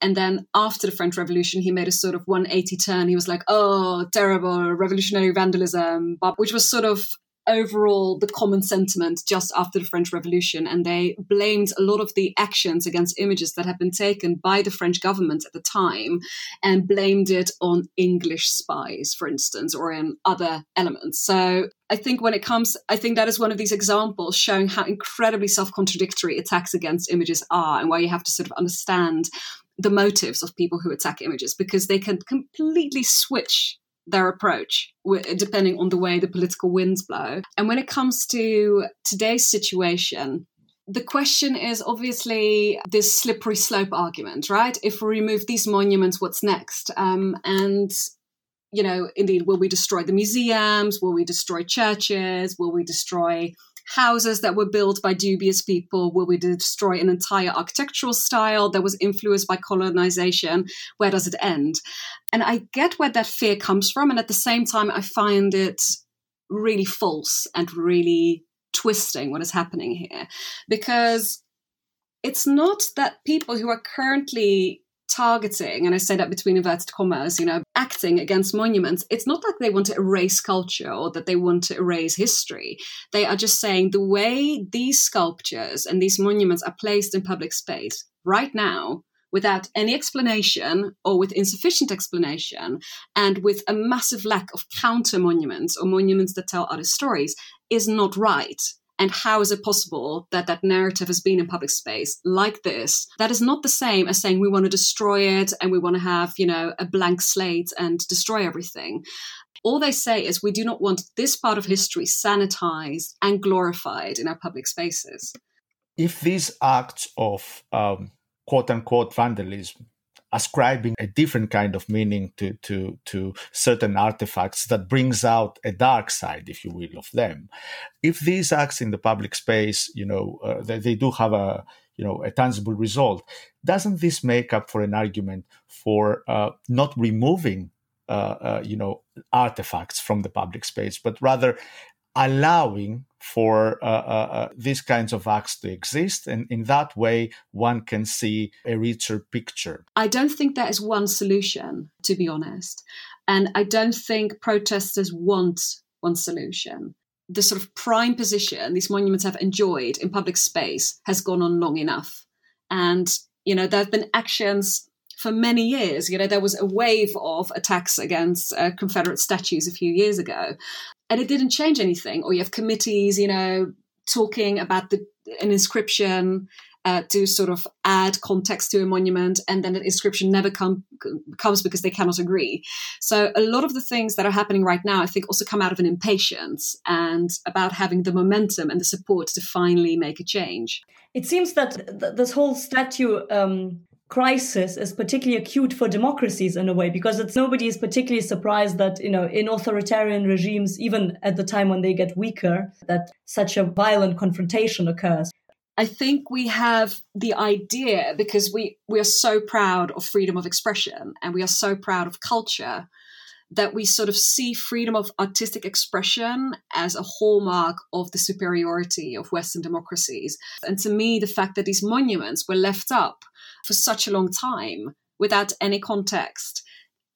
And 0.00 0.16
then 0.16 0.46
after 0.54 0.86
the 0.86 0.96
French 0.96 1.16
Revolution, 1.16 1.60
he 1.60 1.72
made 1.72 1.88
a 1.88 1.92
sort 1.92 2.14
of 2.14 2.22
180 2.26 2.76
turn. 2.76 3.08
He 3.08 3.16
was 3.16 3.26
like, 3.26 3.42
oh, 3.48 4.06
terrible 4.12 4.72
revolutionary 4.72 5.32
vandalism, 5.32 6.16
which 6.36 6.52
was 6.52 6.70
sort 6.70 6.84
of 6.84 7.04
overall 7.48 8.18
the 8.18 8.26
common 8.26 8.62
sentiment 8.62 9.22
just 9.26 9.52
after 9.56 9.78
the 9.78 9.84
French 9.84 10.12
Revolution, 10.12 10.66
and 10.66 10.84
they 10.84 11.16
blamed 11.18 11.72
a 11.78 11.82
lot 11.82 12.00
of 12.00 12.12
the 12.14 12.34
actions 12.38 12.86
against 12.86 13.18
images 13.18 13.54
that 13.54 13.66
had 13.66 13.78
been 13.78 13.90
taken 13.90 14.36
by 14.36 14.62
the 14.62 14.70
French 14.70 15.00
government 15.00 15.44
at 15.46 15.52
the 15.52 15.60
time, 15.60 16.20
and 16.62 16.86
blamed 16.86 17.30
it 17.30 17.50
on 17.60 17.88
English 17.96 18.48
spies, 18.48 19.14
for 19.18 19.26
instance, 19.26 19.74
or 19.74 19.90
in 19.92 20.16
other 20.24 20.64
elements. 20.76 21.20
So 21.24 21.68
I 21.90 21.96
think 21.96 22.20
when 22.20 22.34
it 22.34 22.44
comes, 22.44 22.76
I 22.88 22.96
think 22.96 23.16
that 23.16 23.28
is 23.28 23.38
one 23.38 23.50
of 23.50 23.58
these 23.58 23.72
examples 23.72 24.36
showing 24.36 24.68
how 24.68 24.84
incredibly 24.84 25.48
self 25.48 25.72
contradictory 25.72 26.38
attacks 26.38 26.74
against 26.74 27.10
images 27.10 27.44
are, 27.50 27.80
and 27.80 27.88
why 27.88 27.98
you 27.98 28.08
have 28.08 28.24
to 28.24 28.32
sort 28.32 28.46
of 28.46 28.52
understand 28.52 29.30
the 29.78 29.90
motives 29.90 30.42
of 30.42 30.56
people 30.56 30.80
who 30.82 30.90
attack 30.90 31.22
images 31.22 31.54
because 31.54 31.86
they 31.86 31.98
can 31.98 32.18
completely 32.18 33.04
switch 33.04 33.77
their 34.10 34.28
approach 34.28 34.92
depending 35.36 35.78
on 35.78 35.88
the 35.88 35.96
way 35.96 36.18
the 36.18 36.28
political 36.28 36.70
winds 36.70 37.02
blow. 37.02 37.40
And 37.56 37.68
when 37.68 37.78
it 37.78 37.86
comes 37.86 38.26
to 38.26 38.86
today's 39.04 39.48
situation, 39.48 40.46
the 40.86 41.02
question 41.02 41.54
is 41.54 41.82
obviously 41.82 42.80
this 42.90 43.18
slippery 43.18 43.56
slope 43.56 43.92
argument, 43.92 44.48
right? 44.48 44.76
If 44.82 45.02
we 45.02 45.08
remove 45.08 45.46
these 45.46 45.66
monuments, 45.66 46.20
what's 46.20 46.42
next? 46.42 46.90
Um, 46.96 47.36
and 47.44 47.90
you 48.72 48.82
know, 48.82 49.08
indeed, 49.16 49.44
will 49.46 49.58
we 49.58 49.68
destroy 49.68 50.02
the 50.02 50.12
museums? 50.12 50.98
Will 51.00 51.14
we 51.14 51.24
destroy 51.24 51.62
churches? 51.62 52.56
Will 52.58 52.72
we 52.72 52.84
destroy 52.84 53.52
houses 53.94 54.40
that 54.40 54.54
were 54.54 54.68
built 54.68 55.00
by 55.02 55.14
dubious 55.14 55.62
people? 55.62 56.12
Will 56.12 56.26
we 56.26 56.36
destroy 56.36 56.98
an 56.98 57.08
entire 57.08 57.50
architectural 57.50 58.12
style 58.12 58.70
that 58.70 58.82
was 58.82 58.96
influenced 59.00 59.48
by 59.48 59.56
colonization? 59.56 60.66
Where 60.98 61.10
does 61.10 61.26
it 61.26 61.34
end? 61.40 61.76
And 62.32 62.42
I 62.42 62.62
get 62.72 62.94
where 62.94 63.10
that 63.10 63.26
fear 63.26 63.56
comes 63.56 63.90
from. 63.90 64.10
And 64.10 64.18
at 64.18 64.28
the 64.28 64.34
same 64.34 64.64
time, 64.64 64.90
I 64.90 65.00
find 65.00 65.54
it 65.54 65.80
really 66.50 66.84
false 66.84 67.46
and 67.54 67.72
really 67.72 68.44
twisting 68.72 69.30
what 69.30 69.42
is 69.42 69.50
happening 69.50 69.94
here. 69.94 70.28
Because 70.68 71.42
it's 72.22 72.46
not 72.46 72.82
that 72.96 73.24
people 73.26 73.56
who 73.56 73.68
are 73.68 73.80
currently 73.80 74.82
targeting, 75.18 75.84
and 75.84 75.94
I 75.96 75.98
say 75.98 76.14
that 76.16 76.30
between 76.30 76.56
inverted 76.56 76.92
commas, 76.92 77.40
you 77.40 77.46
know, 77.46 77.64
acting 77.74 78.20
against 78.20 78.54
monuments, 78.54 79.04
it's 79.10 79.26
not 79.26 79.42
like 79.44 79.56
they 79.58 79.70
want 79.70 79.86
to 79.86 79.96
erase 79.96 80.40
culture 80.40 80.92
or 80.92 81.10
that 81.10 81.26
they 81.26 81.34
want 81.34 81.64
to 81.64 81.76
erase 81.76 82.14
history. 82.14 82.78
They 83.12 83.24
are 83.26 83.34
just 83.34 83.60
saying 83.60 83.90
the 83.90 84.00
way 84.00 84.64
these 84.70 85.02
sculptures 85.02 85.86
and 85.86 86.00
these 86.00 86.20
monuments 86.20 86.62
are 86.62 86.76
placed 86.78 87.16
in 87.16 87.22
public 87.22 87.52
space 87.52 88.04
right 88.24 88.54
now, 88.54 89.02
without 89.32 89.68
any 89.74 89.92
explanation 89.92 90.92
or 91.04 91.18
with 91.18 91.32
insufficient 91.32 91.90
explanation, 91.90 92.78
and 93.16 93.38
with 93.38 93.64
a 93.66 93.74
massive 93.74 94.24
lack 94.24 94.48
of 94.54 94.66
counter 94.80 95.18
monuments 95.18 95.76
or 95.76 95.86
monuments 95.86 96.34
that 96.34 96.46
tell 96.46 96.68
other 96.70 96.84
stories, 96.84 97.34
is 97.70 97.88
not 97.88 98.16
right 98.16 98.62
and 98.98 99.10
how 99.10 99.40
is 99.40 99.50
it 99.50 99.62
possible 99.62 100.26
that 100.30 100.46
that 100.46 100.64
narrative 100.64 101.08
has 101.08 101.20
been 101.20 101.38
in 101.38 101.46
public 101.46 101.70
space 101.70 102.18
like 102.24 102.62
this 102.62 103.06
that 103.18 103.30
is 103.30 103.40
not 103.40 103.62
the 103.62 103.68
same 103.68 104.08
as 104.08 104.20
saying 104.20 104.40
we 104.40 104.48
want 104.48 104.64
to 104.64 104.70
destroy 104.70 105.20
it 105.40 105.52
and 105.60 105.70
we 105.70 105.78
want 105.78 105.96
to 105.96 106.02
have 106.02 106.32
you 106.36 106.46
know 106.46 106.74
a 106.78 106.84
blank 106.84 107.20
slate 107.20 107.72
and 107.78 108.00
destroy 108.08 108.46
everything? 108.46 109.04
All 109.64 109.80
they 109.80 109.92
say 109.92 110.24
is 110.24 110.42
we 110.42 110.52
do 110.52 110.64
not 110.64 110.80
want 110.80 111.02
this 111.16 111.36
part 111.36 111.58
of 111.58 111.66
history 111.66 112.04
sanitized 112.04 113.14
and 113.20 113.42
glorified 113.42 114.18
in 114.18 114.28
our 114.28 114.38
public 114.38 114.66
spaces. 114.66 115.32
If 115.96 116.20
these 116.20 116.56
acts 116.62 117.08
of 117.16 117.64
um, 117.72 118.12
quote 118.46 118.70
unquote 118.70 119.14
vandalism 119.14 119.86
ascribing 120.32 120.94
a 120.98 121.06
different 121.06 121.50
kind 121.50 121.74
of 121.74 121.88
meaning 121.88 122.32
to, 122.36 122.54
to, 122.62 122.98
to 123.06 123.34
certain 123.52 123.96
artifacts 123.96 124.66
that 124.66 124.88
brings 124.88 125.24
out 125.24 125.58
a 125.64 125.72
dark 125.72 126.10
side, 126.10 126.48
if 126.48 126.64
you 126.64 126.70
will, 126.70 126.98
of 126.98 127.08
them. 127.12 127.48
If 128.02 128.20
these 128.20 128.52
acts 128.52 128.80
in 128.80 128.90
the 128.90 128.98
public 128.98 129.34
space, 129.34 129.90
you 129.94 130.04
know, 130.04 130.38
uh, 130.44 130.62
they, 130.62 130.78
they 130.78 130.94
do 130.94 131.10
have 131.12 131.32
a, 131.32 131.64
you 131.96 132.04
know, 132.04 132.22
a 132.22 132.30
tangible 132.30 132.74
result, 132.74 133.28
doesn't 133.64 134.00
this 134.00 134.22
make 134.22 134.52
up 134.52 134.70
for 134.70 134.82
an 134.82 134.94
argument 134.94 135.44
for 135.66 136.22
uh, 136.28 136.50
not 136.68 136.94
removing 136.96 137.70
uh, 138.08 138.36
uh, 138.40 138.62
you 138.64 138.74
know 138.74 139.02
artifacts 139.34 140.00
from 140.00 140.22
the 140.22 140.30
public 140.30 140.64
space, 140.64 140.98
but 140.98 141.20
rather 141.20 141.58
allowing 142.14 143.04
for 143.20 143.78
uh, 143.82 143.86
uh, 143.86 144.28
uh, 144.30 144.48
these 144.56 144.80
kinds 144.80 145.12
of 145.12 145.26
acts 145.26 145.58
to 145.60 145.70
exist. 145.70 146.26
And 146.26 146.46
in 146.50 146.64
that 146.64 146.96
way, 146.96 147.30
one 147.50 147.82
can 147.82 148.04
see 148.04 148.52
a 148.64 148.76
richer 148.76 149.20
picture. 149.32 149.84
I 149.96 150.06
don't 150.08 150.30
think 150.30 150.54
there 150.54 150.68
is 150.68 150.80
one 150.80 151.06
solution, 151.06 151.90
to 152.04 152.14
be 152.14 152.28
honest. 152.28 152.82
And 153.26 153.50
I 153.54 153.64
don't 153.64 153.94
think 153.94 154.40
protesters 154.40 155.12
want 155.12 155.60
one 156.00 156.16
solution. 156.16 156.94
The 157.28 157.42
sort 157.42 157.60
of 157.60 157.74
prime 157.74 158.14
position 158.14 158.72
these 158.72 158.88
monuments 158.88 159.24
have 159.24 159.36
enjoyed 159.40 159.98
in 159.98 160.10
public 160.10 160.36
space 160.36 160.98
has 161.04 161.20
gone 161.20 161.42
on 161.42 161.60
long 161.60 161.76
enough. 161.76 162.24
And, 162.70 163.12
you 163.44 163.54
know, 163.54 163.66
there 163.66 163.80
have 163.80 163.90
been 163.90 164.08
actions 164.14 164.88
for 165.18 165.32
many 165.32 165.66
years. 165.66 166.08
You 166.08 166.16
know, 166.16 166.26
there 166.26 166.40
was 166.40 166.58
a 166.58 166.64
wave 166.64 167.14
of 167.20 167.52
attacks 167.54 167.98
against 167.98 168.54
uh, 168.54 168.70
Confederate 168.70 169.18
statues 169.18 169.66
a 169.66 169.72
few 169.72 169.92
years 169.92 170.18
ago 170.18 170.56
and 171.10 171.20
it 171.20 171.28
didn't 171.28 171.50
change 171.50 171.80
anything. 171.80 172.22
Or 172.22 172.32
you 172.32 172.40
have 172.40 172.50
committees, 172.50 173.18
you 173.18 173.28
know, 173.28 173.72
talking 174.06 174.58
about 174.58 174.90
the 174.90 175.04
an 175.40 175.50
inscription 175.50 176.48
uh, 176.84 177.02
to 177.10 177.26
sort 177.26 177.50
of 177.50 177.66
add 177.84 178.20
context 178.22 178.70
to 178.70 178.82
a 178.82 178.86
monument, 178.86 179.40
and 179.46 179.62
then 179.62 179.74
the 179.74 179.82
inscription 179.82 180.30
never 180.30 180.50
come, 180.50 180.84
comes 181.36 181.62
because 181.62 181.82
they 181.82 181.90
cannot 181.90 182.18
agree. 182.18 182.62
So 183.00 183.30
a 183.36 183.42
lot 183.42 183.64
of 183.64 183.74
the 183.74 183.80
things 183.80 184.16
that 184.16 184.24
are 184.24 184.30
happening 184.30 184.64
right 184.64 184.80
now, 184.84 185.02
I 185.02 185.06
think, 185.06 185.28
also 185.28 185.44
come 185.44 185.60
out 185.60 185.72
of 185.72 185.80
an 185.80 185.86
impatience 185.86 186.76
and 186.86 187.28
about 187.44 187.72
having 187.72 188.04
the 188.04 188.12
momentum 188.12 188.70
and 188.70 188.80
the 188.80 188.86
support 188.86 189.26
to 189.28 189.40
finally 189.42 189.96
make 189.96 190.18
a 190.18 190.24
change. 190.24 190.80
It 191.12 191.26
seems 191.26 191.54
that 191.54 192.00
th- 192.00 192.14
this 192.14 192.32
whole 192.32 192.54
statue 192.54 193.20
um, 193.30 193.80
crisis 194.08 194.78
is 194.78 194.92
particularly 194.92 195.40
acute 195.40 195.72
for 195.72 195.86
democracies 195.86 196.56
in 196.56 196.68
a 196.68 196.72
way 196.72 196.88
because 196.88 197.20
it's 197.20 197.36
nobody 197.36 197.66
is 197.66 197.76
particularly 197.76 198.22
surprised 198.22 198.78
that 198.78 199.02
you 199.02 199.10
know 199.10 199.26
in 199.26 199.48
authoritarian 199.48 200.26
regimes 200.26 200.80
even 200.80 201.18
at 201.22 201.36
the 201.36 201.44
time 201.44 201.68
when 201.68 201.82
they 201.82 201.92
get 201.92 202.16
weaker 202.16 202.72
that 202.86 203.10
such 203.26 203.56
a 203.56 203.64
violent 203.64 204.16
confrontation 204.16 204.88
occurs 204.88 205.30
i 205.76 205.84
think 205.84 206.30
we 206.30 206.46
have 206.48 207.00
the 207.14 207.34
idea 207.34 208.14
because 208.16 208.50
we 208.52 208.78
we 208.88 208.98
are 208.98 209.04
so 209.04 209.40
proud 209.40 209.90
of 209.90 210.04
freedom 210.04 210.38
of 210.38 210.46
expression 210.46 211.12
and 211.22 211.34
we 211.34 211.42
are 211.42 211.46
so 211.64 211.76
proud 211.76 212.06
of 212.06 212.20
culture 212.20 212.88
that 213.50 213.72
we 213.72 213.84
sort 213.84 214.08
of 214.08 214.16
see 214.16 214.52
freedom 214.52 214.94
of 214.94 215.10
artistic 215.18 215.64
expression 215.64 216.54
as 216.74 216.94
a 216.94 217.02
hallmark 217.02 217.76
of 217.92 218.10
the 218.10 218.18
superiority 218.18 219.16
of 219.16 219.32
Western 219.32 219.62
democracies. 219.62 220.36
And 220.62 220.78
to 220.80 220.90
me, 220.90 221.18
the 221.18 221.26
fact 221.26 221.54
that 221.54 221.64
these 221.64 221.82
monuments 221.82 222.46
were 222.46 222.54
left 222.54 222.92
up 222.92 223.24
for 223.64 223.72
such 223.72 224.06
a 224.06 224.12
long 224.12 224.30
time 224.30 224.94
without 225.18 225.52
any 225.60 225.78
context 225.78 226.62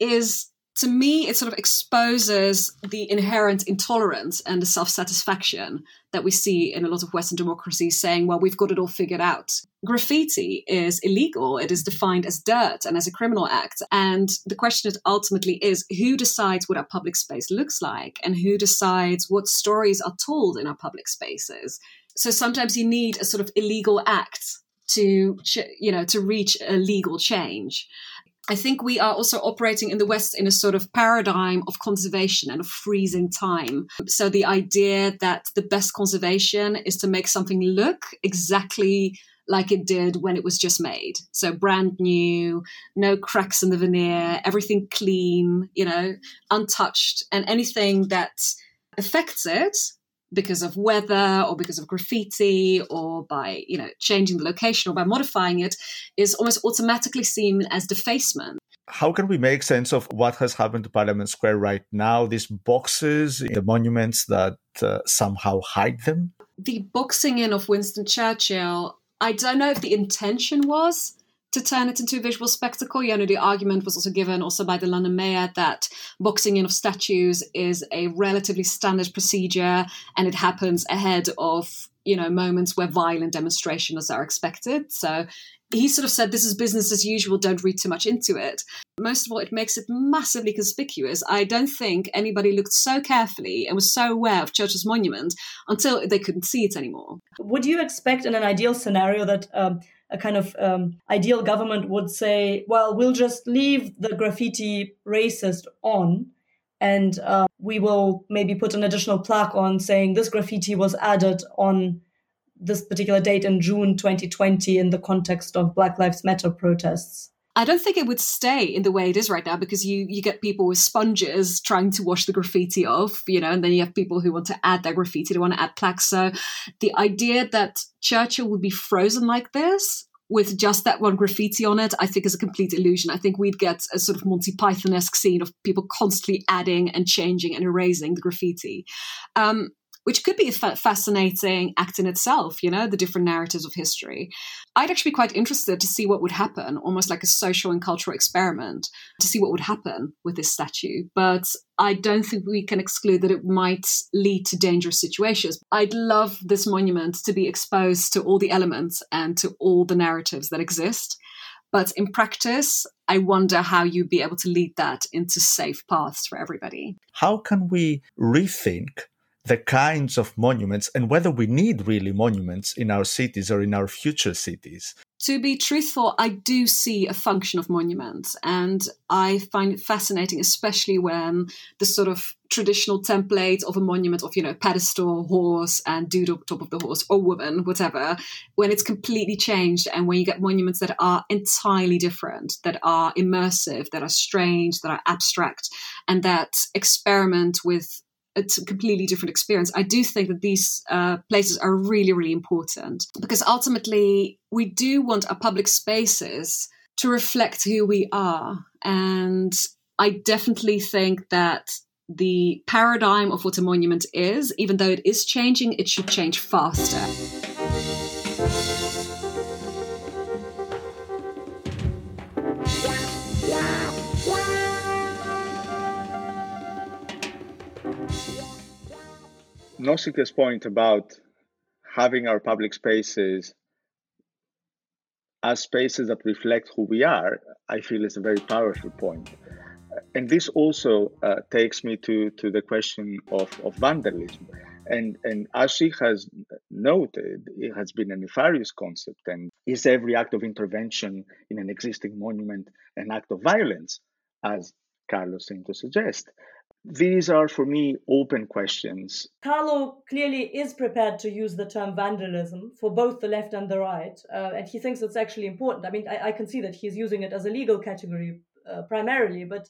is 0.01 0.49
to 0.75 0.89
me 0.89 1.29
it 1.29 1.37
sort 1.37 1.53
of 1.53 1.59
exposes 1.59 2.75
the 2.89 3.11
inherent 3.11 3.69
intolerance 3.69 4.41
and 4.43 4.63
the 4.63 4.67
self-satisfaction 4.67 5.85
that 6.13 6.25
we 6.25 6.31
see 6.31 6.73
in 6.73 6.85
a 6.85 6.89
lot 6.89 7.03
of 7.03 7.13
western 7.13 7.37
democracies 7.37 8.01
saying 8.01 8.27
well 8.27 8.41
we've 8.41 8.57
got 8.57 8.71
it 8.71 8.79
all 8.79 8.89
figured 8.89 9.21
out. 9.21 9.53
Graffiti 9.85 10.65
is 10.69 11.01
illegal. 11.01 11.59
It 11.59 11.73
is 11.73 11.83
defined 11.83 12.25
as 12.25 12.39
dirt 12.39 12.85
and 12.87 12.97
as 12.97 13.09
a 13.09 13.13
criminal 13.13 13.49
act. 13.49 13.83
And 13.91 14.31
the 14.47 14.55
question 14.55 14.93
ultimately 15.05 15.55
is 15.55 15.85
who 15.99 16.17
decides 16.17 16.69
what 16.69 16.79
our 16.79 16.87
public 16.87 17.17
space 17.17 17.51
looks 17.51 17.83
like 17.83 18.21
and 18.25 18.37
who 18.37 18.57
decides 18.57 19.27
what 19.29 19.49
stories 19.49 20.01
are 20.01 20.15
told 20.25 20.57
in 20.57 20.69
our 20.69 20.77
public 20.77 21.09
spaces. 21.09 21.81
So 22.17 22.31
sometimes 22.31 22.77
you 22.77 22.87
need 22.87 23.21
a 23.21 23.25
sort 23.25 23.41
of 23.41 23.51
illegal 23.57 24.01
act 24.07 24.59
to 24.95 25.39
you 25.79 25.93
know 25.93 26.05
to 26.05 26.21
reach 26.21 26.57
a 26.67 26.77
legal 26.77 27.19
change 27.19 27.89
I 28.49 28.57
think 28.57 28.83
we 28.83 28.99
are 28.99 29.15
also 29.15 29.39
operating 29.39 29.91
in 29.91 29.99
the 29.99 30.07
West 30.07 30.37
in 30.37 30.49
a 30.49 30.51
sort 30.51 30.75
of 30.75 30.93
paradigm 30.93 31.63
of 31.69 31.79
conservation 31.79 32.51
and 32.51 32.61
of 32.61 32.67
freezing 32.67 33.31
time. 33.31 33.87
So 34.09 34.29
the 34.29 34.45
idea 34.45 35.17
that 35.21 35.47
the 35.55 35.63
best 35.63 35.93
conservation 35.93 36.75
is 36.75 36.97
to 36.99 37.07
make 37.07 37.29
something 37.29 37.63
look 37.63 38.05
exactly 38.25 39.17
like 39.49 39.71
it 39.71 39.87
did 39.87 40.17
when 40.17 40.37
it 40.37 40.43
was 40.43 40.59
just 40.59 40.81
made. 40.81 41.15
So 41.31 41.53
brand 41.53 41.97
new, 42.01 42.65
no 42.97 43.17
cracks 43.17 43.63
in 43.63 43.71
the 43.71 43.77
veneer, 43.77 44.41
everything 44.45 44.89
clean, 44.91 45.69
you 45.75 45.85
know, 45.85 46.15
untouched, 46.51 47.25
and 47.31 47.49
anything 47.49 48.09
that 48.09 48.33
affects 48.99 49.47
it 49.47 49.77
because 50.33 50.63
of 50.63 50.77
weather 50.77 51.45
or 51.49 51.57
because 51.57 51.79
of 51.79 51.87
graffiti 51.87 52.83
or 52.91 53.25
by 53.25 53.65
you 53.69 53.79
know 53.79 53.89
changing 53.99 54.39
the 54.39 54.45
location 54.45 54.91
or 54.91 54.95
by 54.95 55.05
modifying 55.05 55.61
it 55.61 55.77
is 56.17 56.35
almost 56.35 56.65
automatically 56.65 57.25
seen 57.25 57.63
as 57.71 57.87
defacement 57.87 58.59
how 58.89 59.13
can 59.13 59.29
we 59.29 59.39
make 59.39 59.63
sense 59.63 59.93
of 59.93 60.07
what 60.13 60.37
has 60.37 60.55
happened 60.55 60.85
to 60.85 60.91
Parliament 60.91 61.29
Square 61.29 61.59
right 61.59 61.83
now? 61.93 62.27
These 62.27 62.47
boxes, 62.47 63.39
the 63.39 63.63
monuments 63.63 64.27
that 64.27 64.59
uh, 64.83 64.99
somehow 65.07 65.61
hide 65.61 66.01
them? 66.01 66.33
The 66.59 66.81
boxing 66.93 67.39
in 67.39 67.53
of 67.53 67.69
Winston 67.69 68.05
Churchill, 68.05 68.99
I 69.21 69.33
don't 69.33 69.59
know 69.59 69.71
if 69.71 69.81
the 69.81 69.95
intention 69.95 70.67
was 70.67 71.17
to 71.53 71.63
turn 71.63 71.89
it 71.89 72.01
into 72.01 72.19
a 72.19 72.21
visual 72.21 72.49
spectacle. 72.49 73.03
You 73.03 73.17
know, 73.17 73.27
the 73.27 73.37
argument 73.37 73.85
was 73.85 73.97
also 73.97 74.11
given 74.11 74.43
also 74.43 74.65
by 74.65 74.79
the 74.79 74.87
London 74.87 75.15
mayor 75.15 75.51
that 75.55 75.89
boxing 76.19 76.57
in 76.57 76.65
of 76.65 76.73
statues 76.73 77.45
is 77.55 77.85
a 77.93 78.09
relatively 78.09 78.65
standard 78.65 79.13
procedure 79.13 79.87
and 80.17 80.27
it 80.27 80.35
happens 80.35 80.85
ahead 80.89 81.29
of 81.39 81.89
you 82.05 82.17
know 82.17 82.29
moments 82.29 82.77
where 82.77 82.89
violent 82.89 83.33
demonstrations 83.33 84.11
are 84.11 84.23
expected. 84.23 84.93
So 84.93 85.27
he 85.73 85.89
sort 85.89 86.05
of 86.05 86.11
said 86.11 86.31
this 86.31 86.45
is 86.45 86.55
business 86.55 86.93
as 86.93 87.05
usual 87.05 87.39
don't 87.39 87.63
read 87.63 87.79
too 87.79 87.89
much 87.89 88.07
into 88.07 88.37
it. 88.37 88.63
Most 89.01 89.27
of 89.27 89.33
all 89.33 89.39
it 89.39 89.53
makes 89.53 89.77
it 89.77 89.87
massively 89.89 90.53
conspicuous. 90.53 91.23
I 91.29 91.45
don't 91.45 91.69
think 91.69 92.11
anybody 92.13 92.53
looked 92.53 92.73
so 92.73 93.01
carefully 93.01 93.67
and 93.67 93.75
was 93.75 93.93
so 93.93 94.13
aware 94.13 94.43
of 94.43 94.53
churchill's 94.53 94.85
monument 94.85 95.35
until 95.69 96.07
they 96.07 96.19
couldn't 96.19 96.45
see 96.45 96.65
it 96.65 96.77
anymore. 96.77 97.19
Would 97.39 97.65
you 97.65 97.81
expect 97.81 98.27
in 98.27 98.35
an 98.35 98.43
ideal 98.43 98.75
scenario 98.75 99.25
that 99.25 99.49
um, 99.55 99.81
a 100.13 100.19
kind 100.19 100.37
of 100.37 100.55
um, 100.59 100.99
ideal 101.11 101.43
government 101.43 101.89
would 101.89 102.11
say 102.11 102.65
well 102.69 102.95
we'll 102.95 103.13
just 103.13 103.47
leave 103.47 103.93
the 103.99 104.15
graffiti 104.15 104.95
racist 105.07 105.67
on 105.83 106.27
and 106.81 107.19
uh, 107.21 107.47
we 107.59 107.79
will 107.79 108.25
maybe 108.29 108.55
put 108.55 108.75
an 108.75 108.83
additional 108.83 109.19
plaque 109.19 109.55
on 109.55 109.79
saying 109.79 110.15
this 110.15 110.29
graffiti 110.29 110.75
was 110.75 110.95
added 110.97 111.43
on 111.57 112.01
this 112.63 112.83
particular 112.83 113.21
date 113.21 113.45
in 113.45 113.61
June 113.61 113.97
2020 113.97 114.79
in 114.79 114.91
the 114.91 114.99
context 114.99 115.57
of 115.57 115.75
Black 115.75 115.99
Lives 115.99 116.23
Matter 116.23 116.49
protests. 116.49 117.31
I 117.55 117.65
don't 117.67 117.81
think 117.81 117.99
it 117.99 118.07
would 118.07 118.21
stay 118.21 118.65
in 118.65 118.83
the 118.83 118.93
way 118.93 119.11
it 119.11 119.17
is 119.17 119.29
right 119.29 119.45
now 119.45 119.57
because 119.57 119.85
you 119.85 120.07
you 120.09 120.23
get 120.23 120.41
people 120.41 120.67
with 120.67 120.79
sponges 120.79 121.61
trying 121.61 121.91
to 121.93 122.03
wash 122.03 122.25
the 122.25 122.33
graffiti 122.33 122.87
off, 122.87 123.23
you 123.29 123.41
know, 123.41 123.51
and 123.51 123.63
then 123.63 123.73
you 123.73 123.85
have 123.85 123.95
people 123.95 124.21
who 124.21 124.33
want 124.33 124.47
to 124.47 124.59
add 124.65 124.83
their 124.83 124.95
graffiti, 124.95 125.35
they 125.35 125.41
want 125.41 125.53
to 125.53 125.61
add 125.61 125.77
plaques. 125.77 126.05
So 126.05 126.33
the 126.81 126.95
idea 126.97 127.47
that 127.49 127.81
Churchill 128.01 128.49
would 128.49 128.63
be 128.63 128.71
frozen 128.71 129.27
like 129.27 129.53
this 129.53 130.09
with 130.31 130.57
just 130.59 130.85
that 130.85 131.01
one 131.01 131.15
graffiti 131.15 131.67
on 131.67 131.79
it, 131.79 131.93
I 132.01 132.07
think 132.07 132.25
is 132.25 132.35
a 132.35 132.39
complete 132.39 132.73
illusion. 132.73 133.11
I 133.11 133.19
think 133.19 133.37
we'd 133.39 133.59
get 133.59 133.85
a 133.93 133.99
sort 133.99 134.17
of 134.17 134.25
Monty 134.25 134.53
Python 134.57 134.95
esque 134.95 135.15
scene 135.15 135.43
of 135.43 135.53
people 135.63 135.87
constantly 135.91 136.43
adding 136.49 136.89
and 136.91 137.07
changing 137.07 137.55
and 137.55 137.65
erasing 137.65 138.15
the 138.15 138.23
graffiti. 138.23 138.87
Um, 139.37 139.69
which 140.05 140.25
could 140.25 140.37
be 140.37 140.49
a 140.49 140.53
fa- 140.53 140.77
fascinating 140.77 141.75
act 141.79 141.99
in 141.99 142.07
itself, 142.07 142.63
you 142.63 142.71
know, 142.71 142.87
the 142.87 142.97
different 142.97 143.25
narratives 143.25 143.65
of 143.65 143.73
history. 143.75 144.31
I'd 144.75 144.91
actually 144.91 145.11
be 145.11 145.17
quite 145.17 145.37
interested 145.37 145.81
to 145.81 145.87
see 145.87 146.07
what 146.07 146.23
would 146.23 146.33
happen, 146.33 146.77
almost 146.79 147.11
like 147.11 147.23
a 147.23 147.27
social 147.27 147.71
and 147.71 147.83
cultural 147.83 148.15
experiment, 148.15 148.89
to 149.21 149.27
see 149.27 149.39
what 149.39 149.51
would 149.51 149.61
happen 149.61 150.15
with 150.25 150.37
this 150.37 150.53
statue. 150.53 151.05
But 151.15 151.45
I 151.79 151.95
don't 151.95 152.23
think 152.23 152.45
we 152.47 152.65
can 152.65 152.81
exclude 152.81 153.23
that 153.23 153.31
it 153.31 153.45
might 153.45 153.87
lead 154.13 154.47
to 154.47 154.57
dangerous 154.57 155.01
situations. 155.01 155.59
I'd 155.71 155.95
love 155.95 156.39
this 156.43 156.67
monument 156.67 157.17
to 157.25 157.33
be 157.33 157.47
exposed 157.47 158.13
to 158.15 158.23
all 158.23 158.39
the 158.39 158.51
elements 158.51 159.03
and 159.13 159.37
to 159.39 159.55
all 159.61 159.85
the 159.85 159.97
narratives 159.97 160.49
that 160.51 160.61
exist. 160.61 161.19
But 161.73 161.91
in 161.97 162.09
practice, 162.09 162.87
I 163.09 163.19
wonder 163.19 163.63
how 163.63 163.85
you'd 163.85 164.11
be 164.11 164.23
able 164.23 164.37
to 164.37 164.49
lead 164.49 164.75
that 164.77 165.07
into 165.13 165.41
safe 165.41 165.83
paths 165.89 166.27
for 166.27 166.39
everybody. 166.39 166.97
How 167.13 167.39
can 167.39 167.69
we 167.69 168.03
rethink 168.19 169.05
the 169.45 169.57
kinds 169.57 170.19
of 170.19 170.37
monuments 170.39 170.89
and 170.95 171.11
whether 171.11 171.31
we 171.31 171.47
need 171.47 171.87
really 171.87 172.13
monuments 172.13 172.77
in 172.77 172.91
our 172.91 173.05
cities 173.05 173.51
or 173.51 173.61
in 173.61 173.75
our 173.75 173.89
future 173.89 174.35
cities. 174.35 174.95
To 175.23 175.41
be 175.41 175.57
truthful, 175.57 176.17
I 176.19 176.31
do 176.31 176.67
see 176.67 177.07
a 177.07 177.15
function 177.15 177.61
of 177.61 177.71
monuments, 177.71 178.35
and 178.43 178.85
I 179.09 179.39
find 179.39 179.73
it 179.73 179.79
fascinating, 179.79 180.41
especially 180.41 180.99
when 180.99 181.47
the 181.79 181.87
sort 181.87 182.09
of 182.09 182.35
traditional 182.51 183.01
template 183.01 183.63
of 183.63 183.77
a 183.77 183.81
monument 183.81 184.25
of, 184.25 184.35
you 184.35 184.43
know, 184.43 184.53
pedestal, 184.53 185.25
horse, 185.29 185.81
and 185.87 186.09
dude 186.09 186.29
on 186.29 186.43
top 186.43 186.61
of 186.61 186.71
the 186.71 186.81
horse, 186.81 187.05
or 187.09 187.23
woman, 187.23 187.63
whatever, 187.63 188.17
when 188.57 188.73
it's 188.73 188.83
completely 188.83 189.37
changed, 189.37 189.87
and 189.95 190.09
when 190.09 190.19
you 190.19 190.25
get 190.25 190.41
monuments 190.41 190.81
that 190.81 190.97
are 190.99 191.25
entirely 191.29 191.99
different, 191.99 192.55
that 192.65 192.81
are 192.83 193.13
immersive, 193.15 193.91
that 193.91 194.03
are 194.03 194.09
strange, 194.09 194.81
that 194.81 194.91
are 194.91 195.03
abstract, 195.07 195.69
and 196.09 196.25
that 196.25 196.53
experiment 196.75 197.61
with 197.65 198.02
it's 198.35 198.59
a 198.59 198.65
completely 198.65 199.07
different 199.07 199.31
experience. 199.31 199.71
I 199.75 199.83
do 199.83 200.03
think 200.05 200.29
that 200.29 200.41
these 200.41 200.83
uh, 200.91 201.19
places 201.29 201.59
are 201.59 201.75
really, 201.75 202.13
really 202.13 202.33
important 202.33 203.07
because 203.21 203.43
ultimately 203.43 204.39
we 204.51 204.67
do 204.67 205.03
want 205.03 205.29
our 205.29 205.39
public 205.39 205.69
spaces 205.69 206.69
to 206.99 207.09
reflect 207.09 207.65
who 207.65 207.87
we 207.87 208.09
are. 208.13 208.65
And 208.85 209.59
I 209.99 210.11
definitely 210.11 210.81
think 210.81 211.29
that 211.31 211.71
the 212.09 212.63
paradigm 212.67 213.33
of 213.33 213.45
what 213.45 213.59
a 213.59 213.63
monument 213.63 214.07
is, 214.13 214.55
even 214.59 214.77
though 214.77 214.91
it 214.91 215.03
is 215.05 215.25
changing, 215.25 215.75
it 215.75 215.89
should 215.89 216.09
change 216.09 216.39
faster. 216.39 217.42
Nausikaä's 229.83 230.31
point 230.31 230.65
about 230.65 231.13
having 231.95 232.29
our 232.29 232.41
public 232.41 232.73
spaces 232.73 233.53
as 235.43 235.61
spaces 235.61 236.07
that 236.09 236.25
reflect 236.25 236.71
who 236.77 236.85
we 236.85 237.03
are, 237.03 237.41
I 237.69 237.81
feel 237.81 238.05
is 238.05 238.17
a 238.17 238.21
very 238.21 238.39
powerful 238.39 238.91
point. 238.91 239.29
And 240.15 240.29
this 240.29 240.49
also 240.49 241.13
uh, 241.23 241.37
takes 241.51 241.83
me 241.83 241.97
to, 241.97 242.31
to 242.31 242.51
the 242.51 242.63
question 242.63 243.19
of, 243.31 243.49
of 243.65 243.75
vandalism. 243.75 244.49
And, 244.87 245.19
and 245.25 245.49
as 245.55 245.73
she 245.73 245.93
has 246.01 246.29
noted, 246.71 247.49
it 247.57 247.73
has 247.77 247.93
been 247.93 248.13
a 248.13 248.17
nefarious 248.17 248.71
concept. 248.71 249.23
And 249.27 249.51
is 249.67 249.85
every 249.85 250.15
act 250.15 250.33
of 250.35 250.45
intervention 250.45 251.25
in 251.51 251.59
an 251.59 251.71
existing 251.71 252.19
monument 252.19 252.69
an 252.97 253.09
act 253.11 253.31
of 253.33 253.43
violence, 253.43 254.01
as 254.45 254.73
Carlo's 255.11 255.47
seemed 255.47 255.67
to 255.67 255.75
suggest? 255.75 256.29
These 256.85 257.31
are, 257.31 257.49
for 257.49 257.65
me, 257.65 257.97
open 258.09 258.47
questions. 258.47 259.29
Carlo 259.43 260.03
clearly 260.09 260.45
is 260.57 260.75
prepared 260.75 261.21
to 261.21 261.31
use 261.31 261.55
the 261.55 261.69
term 261.69 261.95
vandalism 261.95 262.73
for 262.81 262.91
both 262.91 263.21
the 263.21 263.29
left 263.29 263.55
and 263.55 263.69
the 263.71 263.79
right, 263.79 264.21
uh, 264.35 264.51
and 264.57 264.69
he 264.69 264.81
thinks 264.81 265.01
it's 265.01 265.17
actually 265.17 265.47
important. 265.47 265.87
I 265.87 265.91
mean, 265.91 266.09
I, 266.09 266.29
I, 266.29 266.33
can 266.33 266.49
see 266.49 266.61
that 266.63 266.75
he's 266.75 266.97
using 266.97 267.23
it 267.23 267.33
as 267.33 267.47
a 267.47 267.51
legal 267.51 267.79
category 267.79 268.41
uh, 268.69 268.83
primarily, 268.83 269.45
but 269.45 269.69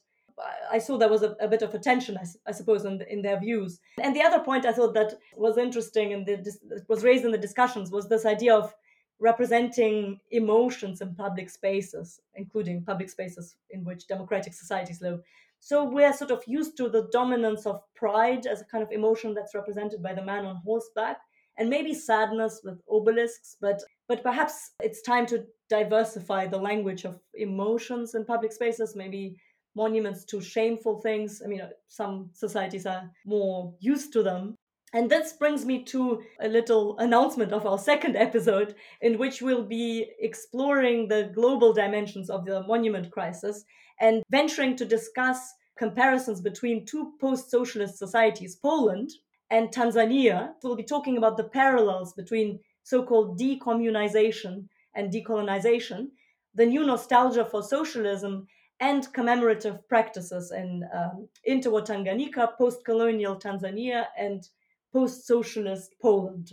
I 0.70 0.78
saw 0.78 0.96
there 0.96 1.10
was 1.10 1.22
a, 1.22 1.36
a 1.40 1.48
bit 1.48 1.60
of 1.60 1.74
a 1.74 1.78
tension, 1.78 2.16
I, 2.16 2.24
I, 2.46 2.52
suppose, 2.52 2.86
in, 2.86 3.02
in 3.10 3.20
their 3.20 3.38
views. 3.38 3.80
And 4.02 4.16
the 4.16 4.22
other 4.22 4.40
point 4.40 4.64
I 4.64 4.72
thought 4.72 4.94
that 4.94 5.18
was 5.36 5.58
interesting 5.58 6.14
and 6.14 6.46
was 6.88 7.04
raised 7.04 7.24
in 7.24 7.30
the 7.30 7.38
discussions 7.38 7.90
was 7.90 8.08
this 8.08 8.24
idea 8.24 8.54
of 8.54 8.74
representing 9.20 10.18
emotions 10.30 11.00
in 11.00 11.14
public 11.14 11.48
spaces, 11.48 12.20
including 12.34 12.84
public 12.84 13.08
spaces 13.08 13.56
in 13.70 13.84
which 13.84 14.08
democratic 14.08 14.52
societies 14.52 15.00
live. 15.00 15.20
So 15.64 15.84
we're 15.84 16.12
sort 16.12 16.32
of 16.32 16.42
used 16.48 16.76
to 16.78 16.88
the 16.88 17.08
dominance 17.12 17.66
of 17.66 17.82
pride 17.94 18.46
as 18.46 18.60
a 18.60 18.64
kind 18.64 18.82
of 18.82 18.90
emotion 18.90 19.32
that's 19.32 19.54
represented 19.54 20.02
by 20.02 20.12
the 20.12 20.24
man 20.24 20.44
on 20.44 20.60
horseback, 20.64 21.18
and 21.56 21.70
maybe 21.70 21.94
sadness 21.94 22.62
with 22.64 22.80
obelisks, 22.90 23.56
but 23.60 23.80
but 24.08 24.24
perhaps 24.24 24.72
it's 24.80 25.02
time 25.02 25.24
to 25.26 25.44
diversify 25.70 26.48
the 26.48 26.58
language 26.58 27.04
of 27.04 27.20
emotions 27.34 28.16
in 28.16 28.24
public 28.24 28.52
spaces, 28.52 28.96
maybe 28.96 29.36
monuments 29.76 30.24
to 30.24 30.40
shameful 30.40 31.00
things. 31.00 31.40
I 31.44 31.48
mean, 31.48 31.60
uh, 31.60 31.68
some 31.86 32.30
societies 32.32 32.84
are 32.84 33.08
more 33.24 33.72
used 33.78 34.12
to 34.14 34.24
them. 34.24 34.56
And 34.92 35.08
this 35.08 35.32
brings 35.34 35.64
me 35.64 35.84
to 35.84 36.22
a 36.40 36.48
little 36.48 36.98
announcement 36.98 37.52
of 37.52 37.66
our 37.66 37.78
second 37.78 38.16
episode, 38.16 38.74
in 39.00 39.16
which 39.16 39.40
we'll 39.40 39.64
be 39.64 40.10
exploring 40.18 41.06
the 41.06 41.30
global 41.32 41.72
dimensions 41.72 42.28
of 42.28 42.44
the 42.44 42.64
monument 42.64 43.12
crisis 43.12 43.64
and 44.02 44.22
venturing 44.30 44.76
to 44.76 44.84
discuss 44.84 45.54
comparisons 45.78 46.40
between 46.42 46.84
two 46.84 47.12
post 47.20 47.50
socialist 47.50 47.96
societies, 47.98 48.56
Poland 48.56 49.10
and 49.48 49.70
Tanzania. 49.70 50.52
We'll 50.62 50.76
be 50.76 50.82
talking 50.82 51.16
about 51.16 51.36
the 51.36 51.44
parallels 51.44 52.12
between 52.12 52.58
so 52.82 53.04
called 53.04 53.38
decommunization 53.38 54.68
and 54.94 55.10
decolonization, 55.10 56.08
the 56.54 56.66
new 56.66 56.84
nostalgia 56.84 57.44
for 57.44 57.62
socialism, 57.62 58.46
and 58.80 59.12
commemorative 59.12 59.88
practices 59.88 60.50
in 60.50 60.82
um, 60.92 61.28
interwar 61.48 61.86
Tanganyika, 61.86 62.58
post 62.58 62.84
colonial 62.84 63.36
Tanzania, 63.36 64.06
and 64.18 64.48
post 64.92 65.24
socialist 65.24 65.94
Poland. 66.02 66.50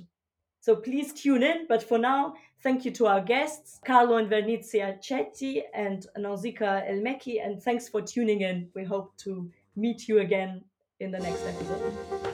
So 0.62 0.76
please 0.76 1.12
tune 1.14 1.42
in. 1.42 1.66
But 1.68 1.82
for 1.82 1.98
now, 1.98 2.36
thank 2.62 2.86
you 2.86 2.92
to 2.92 3.08
our 3.08 3.22
guests, 3.22 3.80
Carlo 3.86 4.18
Invernizzi 4.18 4.82
Accetti 4.82 5.64
and 5.74 6.06
Nausikaä 6.18 6.88
El-Mecky. 6.88 7.40
And 7.46 7.62
thanks 7.62 7.90
for 7.90 8.02
tuning 8.02 8.42
in. 8.42 8.70
We 8.76 8.84
hope 8.84 9.12
to 9.24 9.50
meet 9.76 10.08
you 10.08 10.20
again 10.20 10.64
in 11.00 11.12
the 11.12 11.20
next 11.20 11.44
episode. 11.46 12.29